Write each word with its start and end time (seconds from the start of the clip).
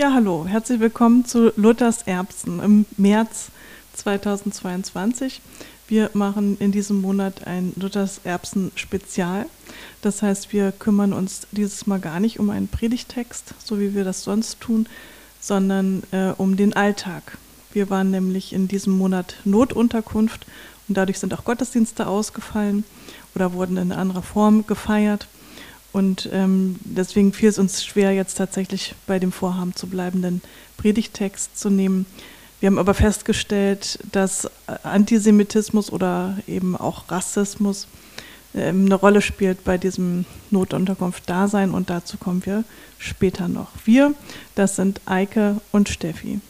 Ja, 0.00 0.14
hallo, 0.14 0.46
herzlich 0.48 0.80
willkommen 0.80 1.26
zu 1.26 1.52
Luthers 1.56 2.04
Erbsen 2.04 2.58
im 2.60 2.86
März 2.96 3.50
2022. 3.92 5.42
Wir 5.88 6.08
machen 6.14 6.56
in 6.58 6.72
diesem 6.72 7.02
Monat 7.02 7.46
ein 7.46 7.74
Luthers 7.76 8.22
Erbsen 8.24 8.72
Spezial. 8.76 9.44
Das 10.00 10.22
heißt, 10.22 10.54
wir 10.54 10.72
kümmern 10.72 11.12
uns 11.12 11.46
dieses 11.50 11.86
Mal 11.86 12.00
gar 12.00 12.18
nicht 12.18 12.40
um 12.40 12.48
einen 12.48 12.68
Predigtext, 12.68 13.52
so 13.62 13.78
wie 13.78 13.94
wir 13.94 14.04
das 14.04 14.24
sonst 14.24 14.58
tun, 14.62 14.86
sondern 15.38 16.02
äh, 16.12 16.32
um 16.38 16.56
den 16.56 16.72
Alltag. 16.72 17.36
Wir 17.74 17.90
waren 17.90 18.10
nämlich 18.10 18.54
in 18.54 18.68
diesem 18.68 18.96
Monat 18.96 19.36
Notunterkunft 19.44 20.46
und 20.88 20.96
dadurch 20.96 21.18
sind 21.18 21.34
auch 21.34 21.44
Gottesdienste 21.44 22.06
ausgefallen 22.06 22.84
oder 23.34 23.52
wurden 23.52 23.76
in 23.76 23.92
anderer 23.92 24.22
Form 24.22 24.66
gefeiert. 24.66 25.28
Und 25.92 26.28
ähm, 26.32 26.76
deswegen 26.84 27.32
fiel 27.32 27.48
es 27.48 27.58
uns 27.58 27.84
schwer, 27.84 28.12
jetzt 28.12 28.36
tatsächlich 28.36 28.94
bei 29.06 29.18
dem 29.18 29.32
Vorhaben 29.32 29.74
zu 29.74 29.88
bleiben, 29.88 30.22
den 30.22 30.40
Predigtext 30.76 31.58
zu 31.58 31.68
nehmen. 31.68 32.06
Wir 32.60 32.68
haben 32.68 32.78
aber 32.78 32.94
festgestellt, 32.94 33.98
dass 34.12 34.48
Antisemitismus 34.82 35.90
oder 35.90 36.36
eben 36.46 36.76
auch 36.76 37.10
Rassismus 37.10 37.88
ähm, 38.54 38.86
eine 38.86 38.94
Rolle 38.94 39.22
spielt 39.22 39.64
bei 39.64 39.78
diesem 39.78 40.26
Notunterkunft-Dasein 40.50 41.70
und 41.72 41.90
dazu 41.90 42.18
kommen 42.18 42.44
wir 42.44 42.64
später 42.98 43.48
noch. 43.48 43.68
Wir, 43.84 44.14
das 44.54 44.76
sind 44.76 45.00
Eike 45.06 45.60
und 45.72 45.88
Steffi. 45.88 46.40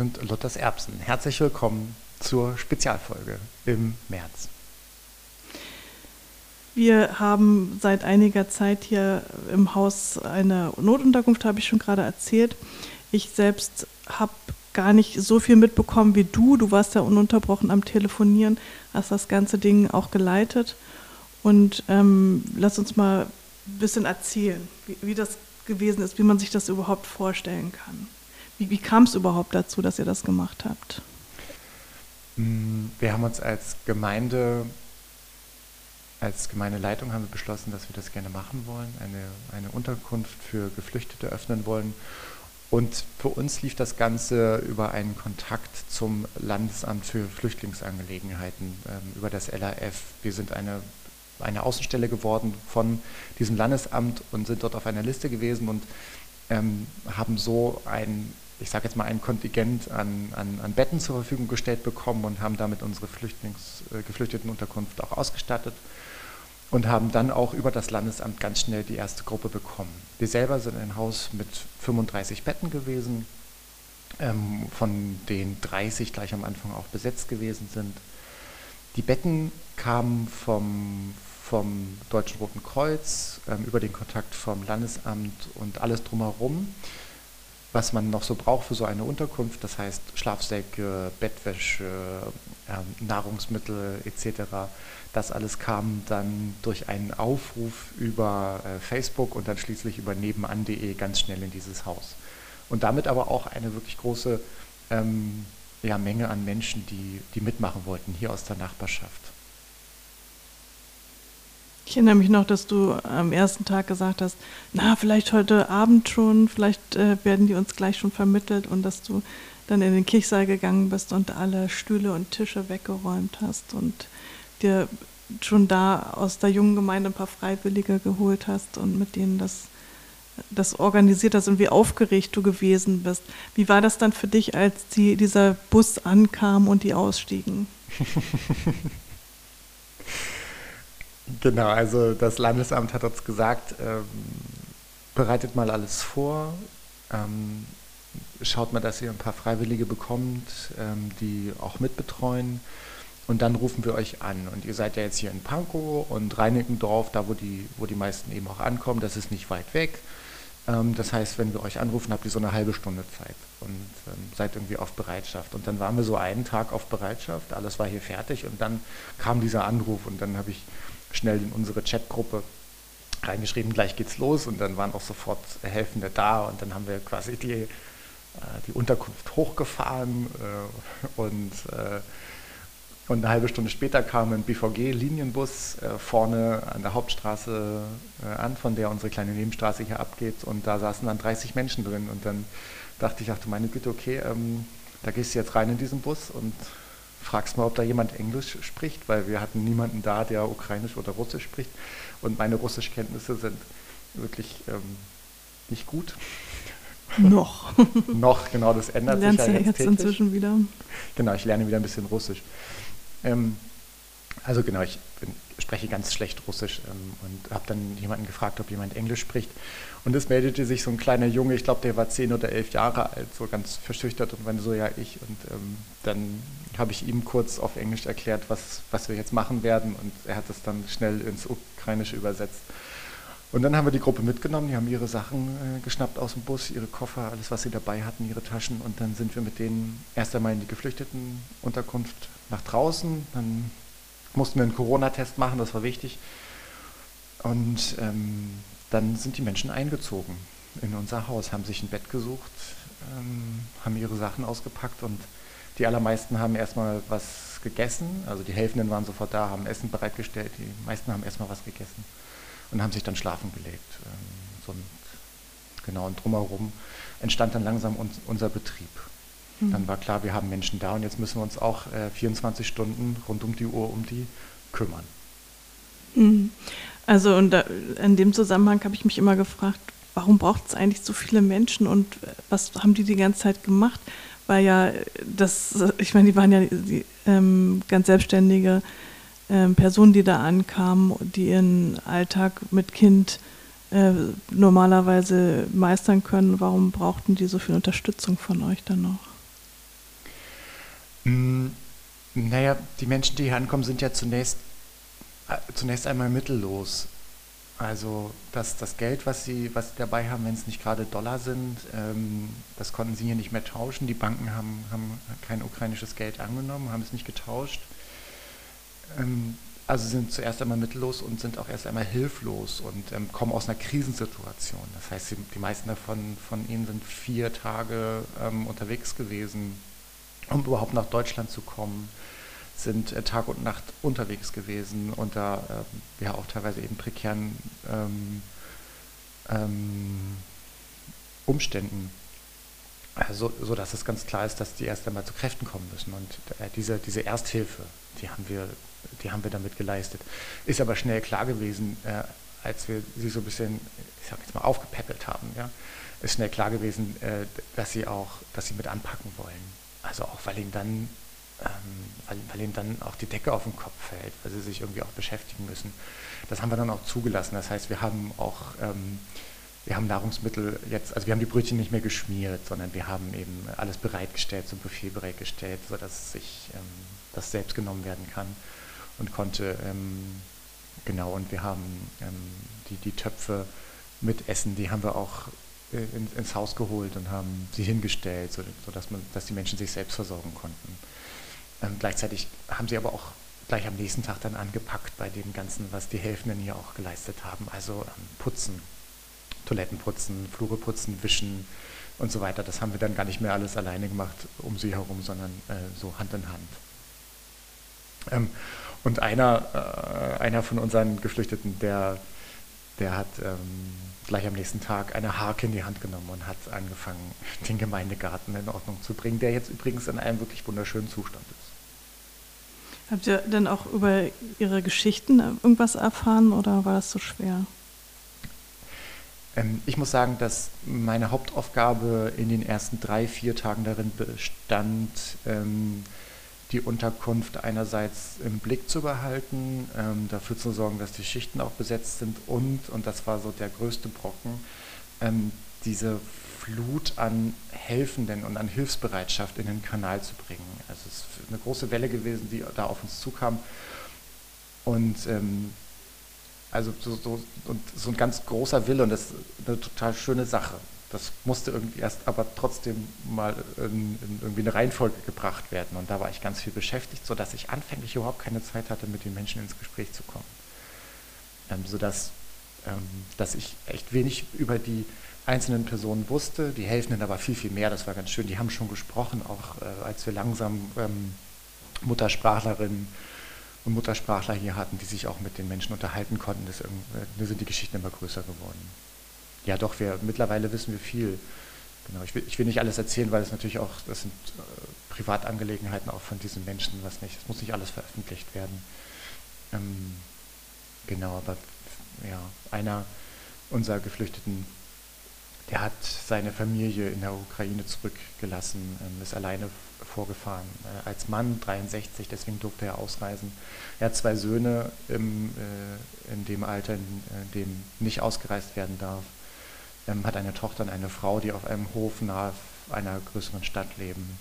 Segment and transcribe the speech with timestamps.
[0.00, 0.94] Sind Luthers Erbsen.
[0.98, 4.48] Herzlich willkommen zur Spezialfolge im März.
[6.74, 12.56] Wir haben seit einiger Zeit hier im Haus eine Notunterkunft, habe ich schon gerade erzählt.
[13.12, 14.32] Ich selbst habe
[14.72, 16.56] gar nicht so viel mitbekommen wie du.
[16.56, 18.56] Du warst ja ununterbrochen am Telefonieren,
[18.94, 20.76] hast das ganze Ding auch geleitet.
[21.42, 23.26] Und ähm, lass uns mal
[23.66, 28.08] ein bisschen erzählen, wie, wie das gewesen ist, wie man sich das überhaupt vorstellen kann.
[28.60, 31.00] Wie, wie kam es überhaupt dazu, dass ihr das gemacht habt?
[32.36, 34.66] Mm, wir haben uns als Gemeinde,
[36.20, 40.68] als Gemeindeleitung haben wir beschlossen, dass wir das gerne machen wollen, eine, eine Unterkunft für
[40.76, 41.94] Geflüchtete öffnen wollen.
[42.68, 49.30] Und für uns lief das Ganze über einen Kontakt zum Landesamt für Flüchtlingsangelegenheiten, ähm, über
[49.30, 50.02] das LAF.
[50.22, 50.82] Wir sind eine,
[51.38, 53.00] eine Außenstelle geworden von
[53.38, 55.82] diesem Landesamt und sind dort auf einer Liste gewesen und
[56.50, 56.86] ähm,
[57.16, 58.30] haben so ein
[58.60, 62.40] ich sage jetzt mal, ein Kontingent an, an, an, Betten zur Verfügung gestellt bekommen und
[62.40, 65.74] haben damit unsere Flüchtlings, äh, Geflüchtetenunterkunft auch ausgestattet
[66.70, 69.90] und haben dann auch über das Landesamt ganz schnell die erste Gruppe bekommen.
[70.18, 71.48] Wir selber sind ein Haus mit
[71.80, 73.26] 35 Betten gewesen,
[74.18, 77.96] ähm, von denen 30 gleich am Anfang auch besetzt gewesen sind.
[78.96, 85.80] Die Betten kamen vom, vom Deutschen Roten Kreuz, ähm, über den Kontakt vom Landesamt und
[85.80, 86.68] alles drumherum
[87.72, 91.84] was man noch so braucht für so eine Unterkunft, das heißt Schlafsäcke, Bettwäsche,
[92.68, 94.42] äh, Nahrungsmittel etc.
[95.12, 100.94] Das alles kam dann durch einen Aufruf über äh, Facebook und dann schließlich über nebenan.de
[100.94, 102.16] ganz schnell in dieses Haus.
[102.68, 104.40] Und damit aber auch eine wirklich große
[104.90, 105.44] ähm,
[105.82, 109.20] ja, Menge an Menschen, die, die mitmachen wollten, hier aus der Nachbarschaft.
[111.90, 114.36] Ich erinnere mich noch, dass du am ersten Tag gesagt hast,
[114.72, 119.02] na, vielleicht heute Abend schon, vielleicht äh, werden die uns gleich schon vermittelt und dass
[119.02, 119.22] du
[119.66, 124.06] dann in den Kirchsaal gegangen bist und alle Stühle und Tische weggeräumt hast und
[124.62, 124.86] dir
[125.40, 129.62] schon da aus der jungen Gemeinde ein paar Freiwillige geholt hast und mit denen das,
[130.48, 133.22] das organisiert hast und wie aufgeregt du gewesen bist.
[133.56, 137.66] Wie war das dann für dich, als die, dieser Bus ankam und die ausstiegen?
[141.40, 144.04] Genau, also das Landesamt hat uns gesagt, ähm,
[145.14, 146.54] bereitet mal alles vor,
[147.12, 147.66] ähm,
[148.42, 150.48] schaut mal, dass ihr ein paar Freiwillige bekommt,
[150.78, 152.60] ähm, die auch mitbetreuen
[153.30, 154.48] und dann rufen wir euch an.
[154.52, 157.94] Und ihr seid ja jetzt hier in Pankow und Reinickendorf, da wo die, wo die
[157.94, 160.00] meisten eben auch ankommen, das ist nicht weit weg.
[160.66, 163.68] Ähm, das heißt, wenn wir euch anrufen, habt ihr so eine halbe Stunde Zeit und
[163.68, 165.54] ähm, seid irgendwie auf Bereitschaft.
[165.54, 168.80] Und dann waren wir so einen Tag auf Bereitschaft, alles war hier fertig und dann
[169.18, 170.62] kam dieser Anruf und dann habe ich
[171.12, 172.42] schnell in unsere Chatgruppe
[173.22, 174.46] reingeschrieben, gleich geht's los.
[174.46, 176.42] Und dann waren auch sofort Helfende da.
[176.44, 177.66] Und dann haben wir quasi die, äh,
[178.66, 182.00] die Unterkunft hochgefahren äh, und, äh,
[183.08, 187.82] und eine halbe Stunde später kam ein BVG-Linienbus vorne an der Hauptstraße
[188.38, 190.44] an, von der unsere kleine Nebenstraße hier abgeht.
[190.44, 192.08] Und da saßen dann 30 Menschen drin.
[192.08, 192.44] Und dann
[193.00, 194.64] dachte ich, ach du meine Güte, okay, ähm,
[195.02, 196.30] da gehst du jetzt rein in diesen Bus.
[196.30, 196.52] Und
[197.30, 201.12] fragst mal, ob da jemand Englisch spricht, weil wir hatten niemanden da, der Ukrainisch oder
[201.12, 201.70] Russisch spricht.
[202.22, 203.56] Und meine Russischkenntnisse sind
[204.14, 204.82] wirklich ähm,
[205.68, 206.16] nicht gut.
[207.18, 207.72] Noch.
[208.08, 210.56] Noch, genau, das ändert du lernst sich ja, ja jetzt, jetzt inzwischen wieder.
[211.14, 212.42] Genau, ich lerne wieder ein bisschen Russisch.
[213.22, 213.56] Ähm,
[214.42, 215.32] also genau, ich bin,
[215.70, 219.48] spreche ganz schlecht Russisch ähm, und habe dann jemanden gefragt, ob jemand Englisch spricht.
[220.04, 222.72] Und es meldete sich so ein kleiner Junge, ich glaube, der war zehn oder elf
[222.72, 225.18] Jahre alt, so ganz verschüchtert und meinte so, ja, ich.
[225.28, 226.42] Und ähm, dann
[226.76, 230.34] habe ich ihm kurz auf Englisch erklärt, was, was wir jetzt machen werden und er
[230.34, 232.62] hat es dann schnell ins Ukrainische übersetzt.
[233.52, 236.42] Und dann haben wir die Gruppe mitgenommen, die haben ihre Sachen äh, geschnappt aus dem
[236.42, 238.80] Bus, ihre Koffer, alles, was sie dabei hatten, ihre Taschen.
[238.80, 243.24] Und dann sind wir mit denen erst einmal in die Geflüchtetenunterkunft nach draußen.
[243.34, 243.70] Dann
[244.34, 246.18] mussten wir einen Corona-Test machen, das war wichtig.
[247.42, 248.60] Und ähm,
[248.90, 250.36] dann sind die Menschen eingezogen
[250.82, 252.50] in unser Haus, haben sich ein Bett gesucht,
[253.16, 255.20] ähm, haben ihre Sachen ausgepackt und
[255.78, 258.24] die allermeisten haben erstmal was gegessen.
[258.26, 260.52] Also die Helfenden waren sofort da, haben Essen bereitgestellt.
[260.58, 262.04] Die meisten haben erstmal was gegessen
[262.70, 263.98] und haben sich dann schlafen gelegt.
[264.04, 264.84] Ähm, so, und,
[265.86, 266.72] genau, und drumherum
[267.20, 268.88] entstand dann langsam uns, unser Betrieb.
[269.60, 269.72] Mhm.
[269.72, 272.66] Dann war klar, wir haben Menschen da und jetzt müssen wir uns auch äh, 24
[272.66, 274.26] Stunden rund um die Uhr um die
[274.72, 275.04] kümmern.
[276.14, 276.50] Mhm.
[277.06, 277.64] Also und da,
[278.02, 279.80] in dem Zusammenhang habe ich mich immer gefragt,
[280.14, 283.64] warum braucht es eigentlich so viele Menschen und äh, was haben die die ganze Zeit
[283.64, 284.00] gemacht?
[284.46, 284.92] Weil ja
[285.24, 288.82] das, ich meine, die waren ja die, ähm, ganz selbstständige
[289.48, 293.38] ähm, Personen, die da ankamen, die ihren Alltag mit Kind
[293.90, 294.12] äh,
[294.50, 296.60] normalerweise meistern können.
[296.60, 299.29] Warum brauchten die so viel Unterstützung von euch dann noch?
[301.30, 301.72] Hm,
[302.34, 304.56] naja, die Menschen, die hier ankommen, sind ja zunächst,
[305.48, 307.06] äh, zunächst einmal mittellos.
[307.78, 311.38] Also das, das Geld, was sie, was sie dabei haben, wenn es nicht gerade Dollar
[311.38, 314.06] sind, ähm, das konnten sie hier nicht mehr tauschen.
[314.06, 317.80] Die Banken haben, haben kein ukrainisches Geld angenommen, haben es nicht getauscht.
[319.18, 319.56] Ähm,
[319.86, 323.68] also sind zuerst einmal mittellos und sind auch erst einmal hilflos und ähm, kommen aus
[323.68, 324.82] einer Krisensituation.
[324.94, 329.74] Das heißt, die meisten davon von ihnen sind vier Tage ähm, unterwegs gewesen,
[330.50, 332.08] um überhaupt nach Deutschland zu kommen
[332.76, 335.84] sind äh, Tag und Nacht unterwegs gewesen unter
[336.20, 337.56] äh, ja auch teilweise eben prekären
[337.90, 338.42] ähm,
[339.48, 340.36] ähm,
[341.46, 342.10] Umständen.
[343.14, 346.14] Also, so dass es ganz klar ist, dass die erst einmal zu Kräften kommen müssen.
[346.14, 346.30] Und
[346.60, 347.82] äh, diese, diese Ersthilfe,
[348.22, 348.68] die haben, wir,
[349.22, 350.20] die haben wir damit geleistet.
[350.64, 352.22] Ist aber schnell klar gewesen, äh,
[352.62, 353.80] als wir sie so ein bisschen,
[354.22, 355.70] ich sag jetzt mal, aufgepäppelt haben, ja,
[356.22, 357.46] ist schnell klar gewesen, äh,
[357.76, 359.79] dass sie auch, dass sie mit anpacken wollen.
[360.02, 361.08] Also auch, weil ihnen dann
[361.62, 361.68] ähm,
[362.26, 365.02] weil, weil ihnen dann auch die Decke auf den Kopf fällt, weil sie sich irgendwie
[365.02, 365.92] auch beschäftigen müssen.
[366.48, 367.54] Das haben wir dann auch zugelassen.
[367.54, 369.18] Das heißt, wir haben auch ähm,
[369.86, 373.32] wir haben Nahrungsmittel jetzt, also wir haben die Brötchen nicht mehr geschmiert, sondern wir haben
[373.34, 376.80] eben alles bereitgestellt, zum Buffet bereitgestellt, sodass sich ähm,
[377.32, 378.46] das selbst genommen werden kann
[379.18, 379.78] und konnte.
[379.84, 380.42] Ähm,
[381.04, 382.36] genau, und wir haben ähm,
[382.90, 383.64] die, die Töpfe
[384.20, 385.48] mit Essen, die haben wir auch
[385.92, 388.50] äh, in, ins Haus geholt und haben sie hingestellt,
[388.84, 390.96] sodass man, dass die Menschen sich selbst versorgen konnten.
[391.82, 393.32] Ähm, gleichzeitig haben sie aber auch
[393.68, 397.36] gleich am nächsten Tag dann angepackt bei dem Ganzen, was die Helfenden hier auch geleistet
[397.44, 397.66] haben.
[397.72, 398.80] Also ähm, putzen,
[399.66, 401.66] Toiletten putzen, Flure putzen, wischen
[402.18, 402.62] und so weiter.
[402.62, 405.74] Das haben wir dann gar nicht mehr alles alleine gemacht um sie herum, sondern äh,
[405.98, 406.68] so Hand in Hand.
[408.30, 408.50] Ähm,
[409.04, 412.18] und einer, äh, einer von unseren Geflüchteten, der,
[413.00, 413.56] der hat ähm,
[414.26, 417.32] gleich am nächsten Tag eine Harke in die Hand genommen und hat angefangen,
[417.68, 423.10] den Gemeindegarten in Ordnung zu bringen, der jetzt übrigens in einem wirklich wunderschönen Zustand ist.
[423.10, 424.26] Habt ihr denn auch über
[424.60, 427.66] Ihre Geschichten irgendwas erfahren oder war das so schwer?
[429.56, 435.10] Ähm, ich muss sagen, dass meine Hauptaufgabe in den ersten drei, vier Tagen darin bestand,
[435.44, 436.04] ähm,
[436.72, 441.72] die Unterkunft einerseits im Blick zu behalten, ähm, dafür zu sorgen, dass die Schichten auch
[441.72, 444.60] besetzt sind und, und das war so der größte Brocken,
[445.20, 445.50] ähm,
[445.84, 446.20] diese
[446.60, 450.60] Flut an Helfenden und an Hilfsbereitschaft in den Kanal zu bringen.
[450.88, 453.58] Also es ist eine große Welle gewesen, die da auf uns zukam.
[454.84, 455.72] Und ähm,
[456.70, 459.34] also so, so, und so ein ganz großer Wille und das ist
[459.66, 460.74] eine total schöne Sache.
[461.10, 465.96] Das musste irgendwie erst aber trotzdem mal in, in irgendwie eine Reihenfolge gebracht werden.
[465.96, 469.24] Und da war ich ganz viel beschäftigt, sodass ich anfänglich überhaupt keine Zeit hatte, mit
[469.24, 470.44] den Menschen ins Gespräch zu kommen.
[471.70, 472.30] Ähm, sodass
[472.86, 473.02] ähm,
[473.36, 475.04] dass ich echt wenig über die
[475.44, 478.70] einzelnen Personen wusste, die Helfenden aber viel, viel mehr, das war ganz schön, die haben
[478.70, 481.34] schon gesprochen, auch äh, als wir langsam ähm,
[482.02, 483.06] Muttersprachlerinnen
[483.84, 487.60] und Muttersprachler hier hatten, die sich auch mit den Menschen unterhalten konnten, das, äh, sind
[487.60, 488.78] die Geschichten immer größer geworden.
[489.66, 491.38] Ja doch, wir, mittlerweile wissen wir viel.
[492.06, 495.12] Genau, ich will, ich will nicht alles erzählen, weil es natürlich auch, das sind äh,
[495.12, 498.82] Privatangelegenheiten auch von diesen Menschen, was nicht, es muss nicht alles veröffentlicht werden.
[499.72, 500.14] Ähm,
[501.06, 501.56] genau, aber
[502.28, 502.40] ja,
[502.70, 503.04] einer
[503.70, 504.66] unserer Geflüchteten
[505.70, 509.68] der hat seine Familie in der Ukraine zurückgelassen, ähm, ist alleine
[510.04, 510.66] vorgefahren.
[510.84, 513.52] Äh, als Mann, 63, deswegen durfte er ausreisen.
[514.00, 518.98] Er hat zwei Söhne im, äh, in dem Alter, in äh, dem nicht ausgereist werden
[518.98, 519.22] darf.
[520.08, 522.52] Ähm, hat eine Tochter und eine Frau, die auf einem Hof nahe
[522.90, 524.38] einer größeren Stadt leben.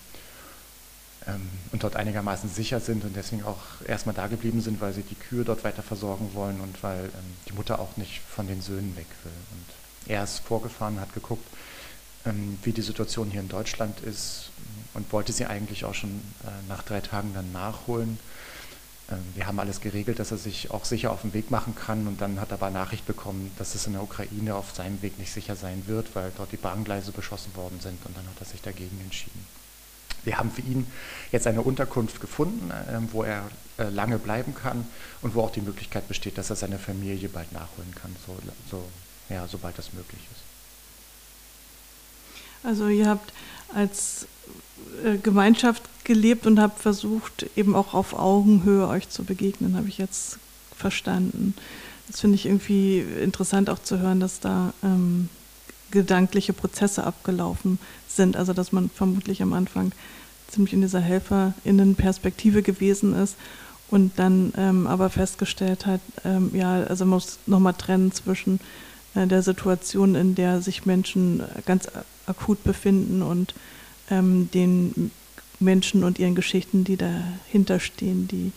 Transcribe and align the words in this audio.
ähm, 1.28 1.50
und 1.72 1.84
dort 1.84 1.96
einigermaßen 1.96 2.50
sicher 2.50 2.80
sind 2.80 3.04
und 3.04 3.16
deswegen 3.16 3.44
auch 3.44 3.58
erstmal 3.86 4.16
da 4.16 4.28
geblieben 4.28 4.62
sind, 4.62 4.82
weil 4.82 4.94
sie 4.94 5.04
die 5.04 5.16
Kühe 5.16 5.44
dort 5.44 5.64
weiter 5.64 5.84
versorgen 5.84 6.32
wollen 6.34 6.62
und 6.62 6.82
weil 6.84 7.06
ähm, 7.06 7.36
die 7.48 7.54
Mutter 7.54 7.80
auch 7.80 7.98
nicht 7.98 8.22
von 8.22 8.48
den 8.48 8.62
Söhnen 8.62 8.96
weg 8.96 9.08
will. 9.24 9.32
Und 9.52 10.10
er 10.12 10.24
ist 10.24 10.40
vorgefahren, 10.40 11.00
hat 11.00 11.14
geguckt, 11.14 11.46
ähm, 12.26 12.58
wie 12.64 12.72
die 12.72 12.82
Situation 12.82 13.30
hier 13.30 13.42
in 13.42 13.50
Deutschland 13.50 14.00
ist 14.02 14.52
und 14.94 15.12
wollte 15.12 15.34
sie 15.34 15.46
eigentlich 15.46 15.86
auch 15.86 15.94
schon 15.94 16.22
äh, 16.44 16.68
nach 16.68 16.84
drei 16.84 17.02
Tagen 17.02 17.34
dann 17.34 17.52
nachholen. 17.52 18.20
Ähm, 19.12 19.24
wir 19.36 19.48
haben 19.48 19.60
alles 19.60 19.82
geregelt, 19.82 20.20
dass 20.20 20.32
er 20.32 20.38
sich 20.38 20.72
auch 20.72 20.86
sicher 20.86 21.12
auf 21.12 21.22
den 21.22 21.34
Weg 21.34 21.52
machen 21.52 21.76
kann 21.76 22.08
und 22.08 22.22
dann 22.22 22.40
hat 22.40 22.52
er 22.52 22.56
aber 22.56 22.70
Nachricht 22.70 23.06
bekommen, 23.06 23.52
dass 23.58 23.76
es 23.76 23.88
in 23.88 23.94
der 23.94 24.04
Ukraine 24.04 24.56
auf 24.56 24.74
seinem 24.74 25.02
Weg 25.02 25.18
nicht 25.20 25.32
sicher 25.32 25.56
sein 25.56 25.84
wird, 25.88 26.16
weil 26.16 26.32
dort 26.36 26.52
die 26.52 26.58
Bahngleise 26.58 27.12
beschossen 27.12 27.56
worden 27.56 27.80
sind 27.82 28.06
und 28.06 28.16
dann 28.16 28.26
hat 28.26 28.40
er 28.40 28.46
sich 28.46 28.62
dagegen 28.62 29.00
entschieden. 29.02 29.46
Wir 30.24 30.38
haben 30.38 30.52
für 30.52 30.62
ihn 30.62 30.86
jetzt 31.32 31.48
eine 31.48 31.62
Unterkunft 31.62 32.20
gefunden, 32.20 32.72
ähm, 32.92 33.10
wo 33.12 33.24
er 33.24 33.50
äh, 33.78 33.90
lange 33.90 34.20
bleiben 34.20 34.54
kann 34.54 34.86
und 35.22 35.34
wo 35.34 35.42
auch 35.42 35.52
die 35.52 35.62
Möglichkeit 35.62 36.08
besteht, 36.08 36.38
dass 36.38 36.50
er 36.50 36.56
seine 36.56 36.78
Familie 36.78 37.30
bald 37.30 37.52
nachholen 37.54 37.94
kann, 37.96 38.16
so, 38.26 38.38
so, 38.70 38.84
ja, 39.30 39.48
sobald 39.48 39.78
das 39.78 39.94
möglich 39.94 40.22
ist. 40.32 40.49
Also 42.64 42.88
ihr 42.88 43.08
habt 43.08 43.34
als 43.74 44.28
äh, 45.04 45.18
Gemeinschaft 45.18 45.84
gelebt 46.04 46.48
und 46.48 46.60
habt 46.60 46.80
versucht, 46.80 47.46
eben 47.56 47.76
auch 47.76 47.94
auf 47.94 48.14
Augenhöhe 48.14 48.88
euch 48.88 49.10
zu 49.10 49.24
begegnen, 49.24 49.76
habe 49.78 49.88
ich 49.88 49.98
jetzt 49.98 50.40
verstanden. 50.76 51.54
Das 52.08 52.22
finde 52.22 52.36
ich 52.36 52.48
irgendwie 52.48 53.00
interessant 53.00 53.70
auch 53.70 53.80
zu 53.80 54.00
hören, 54.00 54.20
dass 54.20 54.40
da 54.40 54.74
ähm, 54.84 55.30
gedankliche 55.92 56.54
Prozesse 56.54 57.04
abgelaufen 57.04 57.80
sind. 58.08 58.38
Also 58.38 58.54
dass 58.54 58.72
man 58.72 58.90
vermutlich 58.90 59.42
am 59.42 59.54
Anfang 59.54 59.92
ziemlich 60.48 60.74
in 60.74 60.82
dieser 60.82 61.00
Helferinnenperspektive 61.00 62.64
gewesen 62.64 63.14
ist 63.14 63.36
und 63.90 64.18
dann 64.18 64.54
ähm, 64.58 64.88
aber 64.88 65.10
festgestellt 65.10 65.86
hat, 65.86 66.02
ähm, 66.26 66.52
ja, 66.54 66.84
also 66.84 67.06
man 67.06 67.16
muss 67.16 67.40
nochmal 67.46 67.74
trennen 67.74 68.12
zwischen 68.12 68.60
äh, 69.16 69.28
der 69.28 69.44
Situation, 69.44 70.16
in 70.16 70.36
der 70.36 70.62
sich 70.62 70.86
Menschen 70.86 71.44
ganz 71.66 71.88
akut 72.30 72.64
befinden 72.64 73.22
und 73.22 73.54
ähm, 74.10 74.50
den 74.54 75.12
Menschen 75.60 76.04
und 76.04 76.20
ihren 76.20 76.36
Geschichten, 76.36 76.84
die 76.84 76.98
dahinter 76.98 77.80
stehen, 77.80 78.28
die 78.28 78.52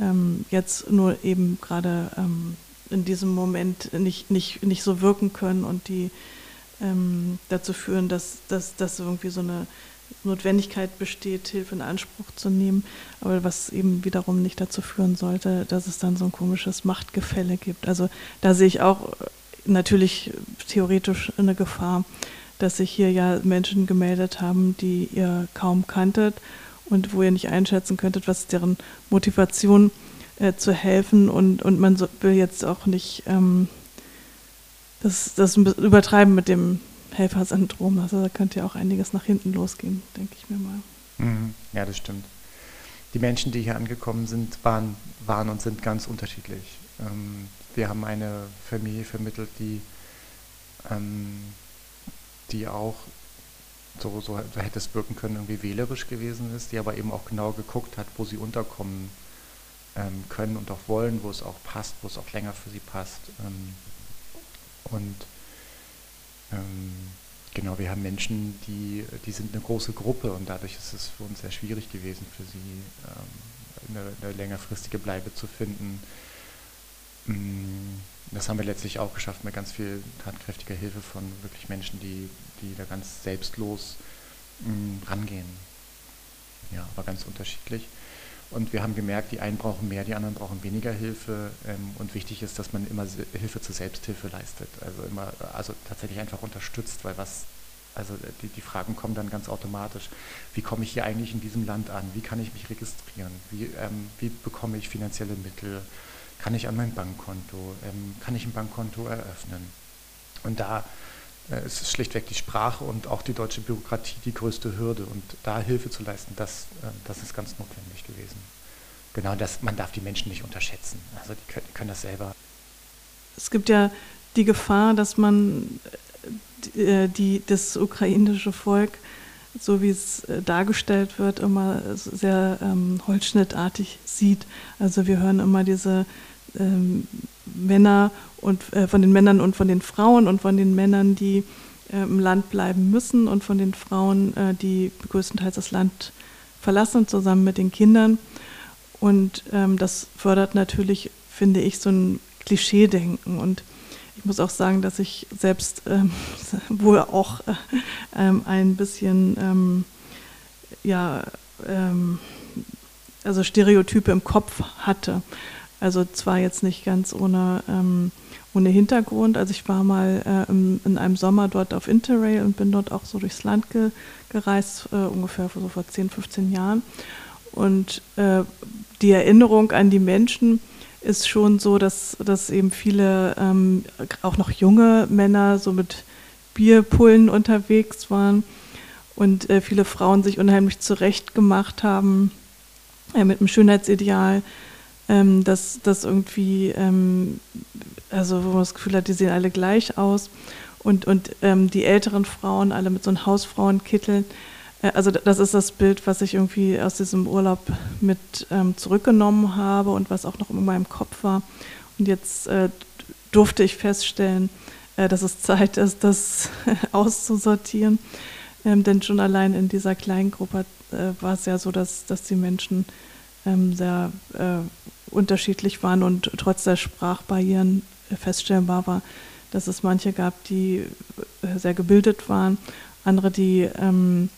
ähm, 0.00 0.44
jetzt 0.50 0.90
nur 0.90 1.16
eben 1.24 1.58
gerade 1.60 2.10
ähm, 2.16 2.56
in 2.90 3.04
diesem 3.04 3.34
Moment 3.34 3.92
nicht, 3.94 4.30
nicht, 4.30 4.62
nicht 4.62 4.82
so 4.82 5.00
wirken 5.00 5.32
können 5.32 5.64
und 5.64 5.88
die 5.88 6.10
ähm, 6.80 7.38
dazu 7.48 7.72
führen, 7.72 8.08
dass, 8.08 8.38
dass, 8.48 8.76
dass 8.76 8.98
irgendwie 8.98 9.30
so 9.30 9.40
eine 9.40 9.66
Notwendigkeit 10.22 10.98
besteht, 10.98 11.48
Hilfe 11.48 11.74
in 11.74 11.82
Anspruch 11.82 12.26
zu 12.36 12.50
nehmen, 12.50 12.84
aber 13.20 13.44
was 13.44 13.70
eben 13.70 14.04
wiederum 14.04 14.42
nicht 14.42 14.60
dazu 14.60 14.82
führen 14.82 15.16
sollte, 15.16 15.64
dass 15.68 15.86
es 15.86 15.98
dann 15.98 16.16
so 16.16 16.26
ein 16.26 16.32
komisches 16.32 16.84
Machtgefälle 16.84 17.56
gibt. 17.56 17.88
Also 17.88 18.08
da 18.40 18.54
sehe 18.54 18.66
ich 18.66 18.80
auch 18.80 19.14
natürlich 19.64 20.32
theoretisch 20.68 21.32
eine 21.36 21.54
Gefahr, 21.54 22.04
dass 22.64 22.78
sich 22.78 22.90
hier 22.90 23.12
ja 23.12 23.40
Menschen 23.44 23.86
gemeldet 23.86 24.40
haben, 24.40 24.74
die 24.80 25.10
ihr 25.12 25.48
kaum 25.52 25.86
kanntet 25.86 26.34
und 26.86 27.12
wo 27.12 27.22
ihr 27.22 27.30
nicht 27.30 27.48
einschätzen 27.48 27.98
könntet, 27.98 28.26
was 28.26 28.46
deren 28.46 28.78
Motivation 29.10 29.90
äh, 30.38 30.54
zu 30.54 30.72
helfen 30.72 31.28
und, 31.28 31.62
und 31.62 31.78
man 31.78 31.96
so, 31.96 32.08
will 32.22 32.32
jetzt 32.32 32.64
auch 32.64 32.86
nicht 32.86 33.24
ähm, 33.26 33.68
das, 35.02 35.34
das 35.34 35.56
übertreiben 35.56 36.34
mit 36.34 36.48
dem 36.48 36.80
Helfersyndrom. 37.12 37.98
Also 37.98 38.22
da 38.22 38.30
könnte 38.30 38.60
ja 38.60 38.64
auch 38.64 38.76
einiges 38.76 39.12
nach 39.12 39.24
hinten 39.24 39.52
losgehen, 39.52 40.02
denke 40.16 40.34
ich 40.38 40.48
mir 40.48 40.56
mal. 40.56 40.78
Mhm. 41.18 41.54
Ja, 41.74 41.84
das 41.84 41.98
stimmt. 41.98 42.24
Die 43.12 43.18
Menschen, 43.18 43.52
die 43.52 43.60
hier 43.60 43.76
angekommen 43.76 44.26
sind, 44.26 44.58
waren, 44.62 44.96
waren 45.26 45.50
und 45.50 45.60
sind 45.60 45.82
ganz 45.82 46.06
unterschiedlich. 46.06 46.78
Ähm, 46.98 47.48
wir 47.74 47.90
haben 47.90 48.04
eine 48.04 48.44
Familie 48.68 49.04
vermittelt, 49.04 49.50
die, 49.58 49.82
ähm, 50.90 51.28
die 52.50 52.66
auch, 52.66 52.96
so, 54.00 54.20
so, 54.20 54.38
hätte 54.38 54.78
es 54.78 54.94
wirken 54.94 55.16
können, 55.16 55.36
irgendwie 55.36 55.62
wählerisch 55.62 56.08
gewesen 56.08 56.54
ist, 56.54 56.72
die 56.72 56.78
aber 56.78 56.96
eben 56.96 57.12
auch 57.12 57.24
genau 57.24 57.52
geguckt 57.52 57.96
hat, 57.96 58.06
wo 58.16 58.24
sie 58.24 58.36
unterkommen 58.36 59.10
ähm, 59.96 60.24
können 60.28 60.56
und 60.56 60.70
auch 60.70 60.80
wollen, 60.86 61.22
wo 61.22 61.30
es 61.30 61.42
auch 61.42 61.54
passt, 61.64 61.94
wo 62.02 62.08
es 62.08 62.18
auch 62.18 62.32
länger 62.32 62.52
für 62.52 62.70
sie 62.70 62.80
passt. 62.80 63.20
Ähm, 63.40 63.74
und 64.90 65.16
ähm, 66.52 66.92
genau, 67.54 67.78
wir 67.78 67.90
haben 67.90 68.02
Menschen, 68.02 68.58
die, 68.66 69.04
die 69.24 69.32
sind 69.32 69.54
eine 69.54 69.62
große 69.62 69.92
Gruppe 69.92 70.32
und 70.32 70.48
dadurch 70.48 70.76
ist 70.76 70.92
es 70.92 71.08
für 71.08 71.24
uns 71.24 71.40
sehr 71.40 71.52
schwierig 71.52 71.90
gewesen, 71.90 72.26
für 72.36 72.42
sie 72.42 72.82
ähm, 73.06 73.96
eine, 73.96 74.12
eine, 74.20 74.32
längerfristige 74.32 74.98
Bleibe 74.98 75.34
zu 75.34 75.46
finden. 75.46 76.02
Mm, 77.26 78.00
das 78.30 78.48
haben 78.48 78.58
wir 78.58 78.64
letztlich 78.64 78.98
auch 78.98 79.14
geschafft 79.14 79.44
mit 79.44 79.54
ganz 79.54 79.72
viel 79.72 80.02
tatkräftiger 80.24 80.74
Hilfe 80.74 81.00
von 81.00 81.22
wirklich 81.42 81.68
Menschen, 81.68 82.00
die, 82.00 82.28
die 82.62 82.74
da 82.76 82.84
ganz 82.84 83.22
selbstlos 83.22 83.96
mh, 84.60 84.70
mm, 84.70 85.02
rangehen. 85.08 85.46
Ja, 86.72 86.86
aber 86.96 87.04
ganz 87.04 87.24
unterschiedlich. 87.24 87.86
Und 88.50 88.72
wir 88.72 88.82
haben 88.82 88.94
gemerkt, 88.94 89.32
die 89.32 89.40
einen 89.40 89.56
brauchen 89.56 89.88
mehr, 89.88 90.04
die 90.04 90.14
anderen 90.14 90.34
brauchen 90.34 90.62
weniger 90.62 90.92
Hilfe. 90.92 91.50
Ähm, 91.66 91.94
und 91.98 92.14
wichtig 92.14 92.42
ist, 92.42 92.58
dass 92.58 92.72
man 92.72 92.86
immer 92.88 93.06
Hilfe 93.32 93.60
zur 93.60 93.74
Selbsthilfe 93.74 94.28
leistet. 94.28 94.68
Also 94.80 95.02
immer, 95.04 95.32
also 95.54 95.74
tatsächlich 95.88 96.20
einfach 96.20 96.42
unterstützt, 96.42 97.04
weil 97.04 97.16
was, 97.16 97.44
also 97.94 98.14
die, 98.42 98.48
die 98.48 98.60
Fragen 98.60 98.96
kommen 98.96 99.14
dann 99.14 99.30
ganz 99.30 99.48
automatisch. 99.48 100.08
Wie 100.54 100.62
komme 100.62 100.84
ich 100.84 100.92
hier 100.92 101.04
eigentlich 101.04 101.32
in 101.32 101.40
diesem 101.40 101.66
Land 101.66 101.90
an? 101.90 102.04
Wie 102.14 102.20
kann 102.20 102.40
ich 102.40 102.52
mich 102.52 102.68
registrieren? 102.70 103.32
Wie, 103.50 103.64
ähm, 103.64 104.10
wie 104.20 104.28
bekomme 104.28 104.76
ich 104.76 104.88
finanzielle 104.88 105.34
Mittel? 105.34 105.82
Kann 106.44 106.54
ich 106.54 106.68
an 106.68 106.76
mein 106.76 106.92
Bankkonto? 106.92 107.74
Ähm, 107.84 108.16
kann 108.20 108.36
ich 108.36 108.44
ein 108.44 108.52
Bankkonto 108.52 109.06
eröffnen? 109.06 109.66
Und 110.42 110.60
da 110.60 110.84
äh, 111.50 111.64
ist 111.64 111.90
schlichtweg 111.90 112.26
die 112.26 112.34
Sprache 112.34 112.84
und 112.84 113.06
auch 113.06 113.22
die 113.22 113.32
deutsche 113.32 113.62
Bürokratie 113.62 114.16
die 114.26 114.34
größte 114.34 114.76
Hürde. 114.76 115.06
Und 115.06 115.22
da 115.42 115.58
Hilfe 115.58 115.88
zu 115.88 116.02
leisten, 116.02 116.34
das, 116.36 116.66
äh, 116.82 116.88
das 117.06 117.22
ist 117.22 117.32
ganz 117.32 117.52
notwendig 117.58 118.06
gewesen. 118.06 118.36
Genau, 119.14 119.34
das, 119.36 119.62
man 119.62 119.74
darf 119.74 119.92
die 119.92 120.02
Menschen 120.02 120.28
nicht 120.28 120.44
unterschätzen. 120.44 120.98
Also 121.18 121.32
die 121.32 121.50
können, 121.50 121.64
die 121.66 121.72
können 121.72 121.88
das 121.88 122.02
selber. 122.02 122.34
Es 123.38 123.50
gibt 123.50 123.70
ja 123.70 123.90
die 124.36 124.44
Gefahr, 124.44 124.92
dass 124.92 125.16
man 125.16 125.80
äh, 126.76 127.08
die, 127.08 127.42
das 127.46 127.74
ukrainische 127.78 128.52
Volk, 128.52 128.98
so 129.58 129.80
wie 129.80 129.88
es 129.88 130.24
dargestellt 130.44 131.18
wird, 131.18 131.38
immer 131.38 131.80
sehr 131.94 132.58
ähm, 132.60 133.00
holzschnittartig 133.06 133.98
sieht. 134.04 134.44
Also 134.78 135.06
wir 135.06 135.20
hören 135.20 135.40
immer 135.40 135.64
diese 135.64 136.04
ähm, 136.58 137.06
Männer 137.46 138.10
und 138.38 138.72
äh, 138.72 138.88
von 138.88 139.02
den 139.02 139.12
Männern 139.12 139.40
und 139.40 139.56
von 139.56 139.68
den 139.68 139.80
Frauen 139.80 140.28
und 140.28 140.40
von 140.40 140.56
den 140.56 140.74
Männern, 140.74 141.14
die 141.14 141.44
äh, 141.92 142.02
im 142.02 142.18
Land 142.18 142.50
bleiben 142.50 142.90
müssen 142.90 143.28
und 143.28 143.44
von 143.44 143.58
den 143.58 143.74
Frauen, 143.74 144.36
äh, 144.36 144.54
die 144.54 144.90
größtenteils 145.08 145.54
das 145.54 145.70
Land 145.70 146.12
verlassen, 146.60 147.06
zusammen 147.06 147.44
mit 147.44 147.58
den 147.58 147.70
Kindern. 147.70 148.18
Und 149.00 149.44
ähm, 149.52 149.78
das 149.78 150.06
fördert 150.16 150.54
natürlich, 150.54 151.10
finde 151.30 151.60
ich, 151.60 151.78
so 151.78 151.90
ein 151.90 152.20
Klischeedenken. 152.40 153.38
Und 153.38 153.62
ich 154.16 154.24
muss 154.24 154.40
auch 154.40 154.50
sagen, 154.50 154.80
dass 154.80 154.98
ich 154.98 155.26
selbst 155.38 155.82
ähm, 155.86 156.10
wohl 156.68 157.00
auch 157.00 157.40
äh, 157.40 157.54
ähm, 158.16 158.42
ein 158.46 158.76
bisschen, 158.76 159.36
ähm, 159.38 159.84
ja, 160.82 161.24
ähm, 161.66 162.18
also 163.24 163.42
Stereotype 163.42 164.10
im 164.10 164.24
Kopf 164.24 164.62
hatte. 164.78 165.22
Also 165.80 166.04
zwar 166.04 166.38
jetzt 166.38 166.62
nicht 166.62 166.84
ganz 166.84 167.12
ohne, 167.12 167.62
ähm, 167.68 168.10
ohne 168.54 168.70
Hintergrund. 168.70 169.36
Also 169.36 169.50
ich 169.50 169.68
war 169.68 169.84
mal 169.84 170.22
äh, 170.24 170.50
im, 170.50 170.80
in 170.84 170.98
einem 170.98 171.16
Sommer 171.16 171.48
dort 171.48 171.74
auf 171.74 171.88
Interrail 171.88 172.42
und 172.42 172.56
bin 172.56 172.72
dort 172.72 172.92
auch 172.92 173.04
so 173.04 173.18
durchs 173.18 173.44
Land 173.44 173.70
ge 173.70 173.90
gereist, 174.30 174.88
äh, 174.92 174.96
ungefähr 174.96 175.48
so 175.54 175.68
vor 175.68 175.86
10, 175.86 176.10
15 176.10 176.52
Jahren. 176.52 176.82
Und 177.52 178.02
äh, 178.16 178.42
die 179.00 179.12
Erinnerung 179.12 179.70
an 179.70 179.90
die 179.90 180.00
Menschen 180.00 180.60
ist 181.00 181.28
schon 181.28 181.58
so, 181.58 181.78
dass, 181.78 182.16
dass 182.18 182.50
eben 182.50 182.70
viele, 182.70 183.36
ähm, 183.38 183.84
auch 184.22 184.38
noch 184.38 184.50
junge 184.50 185.06
Männer, 185.08 185.58
so 185.58 185.72
mit 185.72 186.02
Bierpullen 186.54 187.28
unterwegs 187.28 188.10
waren 188.10 188.42
und 189.16 189.50
äh, 189.50 189.60
viele 189.60 189.84
Frauen 189.84 190.22
sich 190.22 190.38
unheimlich 190.38 190.80
zurecht 190.80 191.34
gemacht 191.34 191.82
haben 191.82 192.30
äh, 193.14 193.24
mit 193.24 193.40
einem 193.40 193.48
Schönheitsideal 193.48 194.42
ähm, 195.08 195.44
dass 195.44 195.80
das 195.82 196.04
irgendwie, 196.04 196.70
ähm, 196.70 197.40
also 198.10 198.44
wo 198.44 198.48
man 198.50 198.58
das 198.60 198.74
Gefühl 198.74 198.94
hat, 198.94 199.08
die 199.08 199.12
sehen 199.12 199.30
alle 199.30 199.50
gleich 199.50 199.98
aus 199.98 200.30
und, 200.78 201.06
und 201.06 201.34
ähm, 201.42 201.70
die 201.70 201.84
älteren 201.84 202.24
Frauen 202.24 202.72
alle 202.72 202.90
mit 202.90 203.04
so 203.04 203.10
einem 203.10 203.26
Hausfrauenkittel. 203.26 204.24
Äh, 204.82 204.92
also 204.94 205.10
das 205.10 205.38
ist 205.38 205.54
das 205.54 205.72
Bild, 205.72 206.06
was 206.06 206.22
ich 206.22 206.34
irgendwie 206.34 206.80
aus 206.80 206.96
diesem 206.96 207.26
Urlaub 207.26 207.60
mit 208.00 208.46
ähm, 208.50 208.76
zurückgenommen 208.76 209.56
habe 209.56 209.90
und 209.90 210.10
was 210.10 210.24
auch 210.24 210.38
noch 210.38 210.50
in 210.50 210.64
meinem 210.64 210.88
Kopf 210.88 211.24
war. 211.24 211.42
Und 211.98 212.08
jetzt 212.08 212.46
äh, 212.46 212.68
durfte 213.32 213.62
ich 213.62 213.76
feststellen, 213.76 214.50
äh, 214.96 215.08
dass 215.08 215.22
es 215.22 215.40
Zeit 215.40 215.76
ist, 215.76 216.04
das 216.04 216.50
auszusortieren. 216.92 217.98
Ähm, 218.64 218.84
denn 218.84 219.02
schon 219.02 219.20
allein 219.20 219.54
in 219.54 219.68
dieser 219.68 219.94
kleinen 219.94 220.30
Gruppe 220.30 220.64
äh, 220.92 221.20
war 221.20 221.34
es 221.34 221.44
ja 221.44 221.58
so, 221.58 221.70
dass, 221.70 222.06
dass 222.06 222.22
die 222.22 222.36
Menschen 222.36 222.84
ähm, 223.46 223.74
sehr 223.74 224.10
äh, 224.34 224.83
unterschiedlich 225.10 225.82
waren 225.82 226.02
und 226.02 226.30
trotz 226.36 226.64
der 226.64 226.76
Sprachbarrieren 226.76 227.82
feststellbar 228.18 228.86
war, 228.86 229.02
dass 229.50 229.66
es 229.66 229.82
manche 229.82 230.12
gab, 230.12 230.42
die 230.44 230.84
äh, 231.42 231.58
sehr 231.58 231.74
gebildet 231.74 232.28
waren, 232.28 232.58
andere, 233.04 233.30
die 233.30 233.68
ähm, 233.78 234.28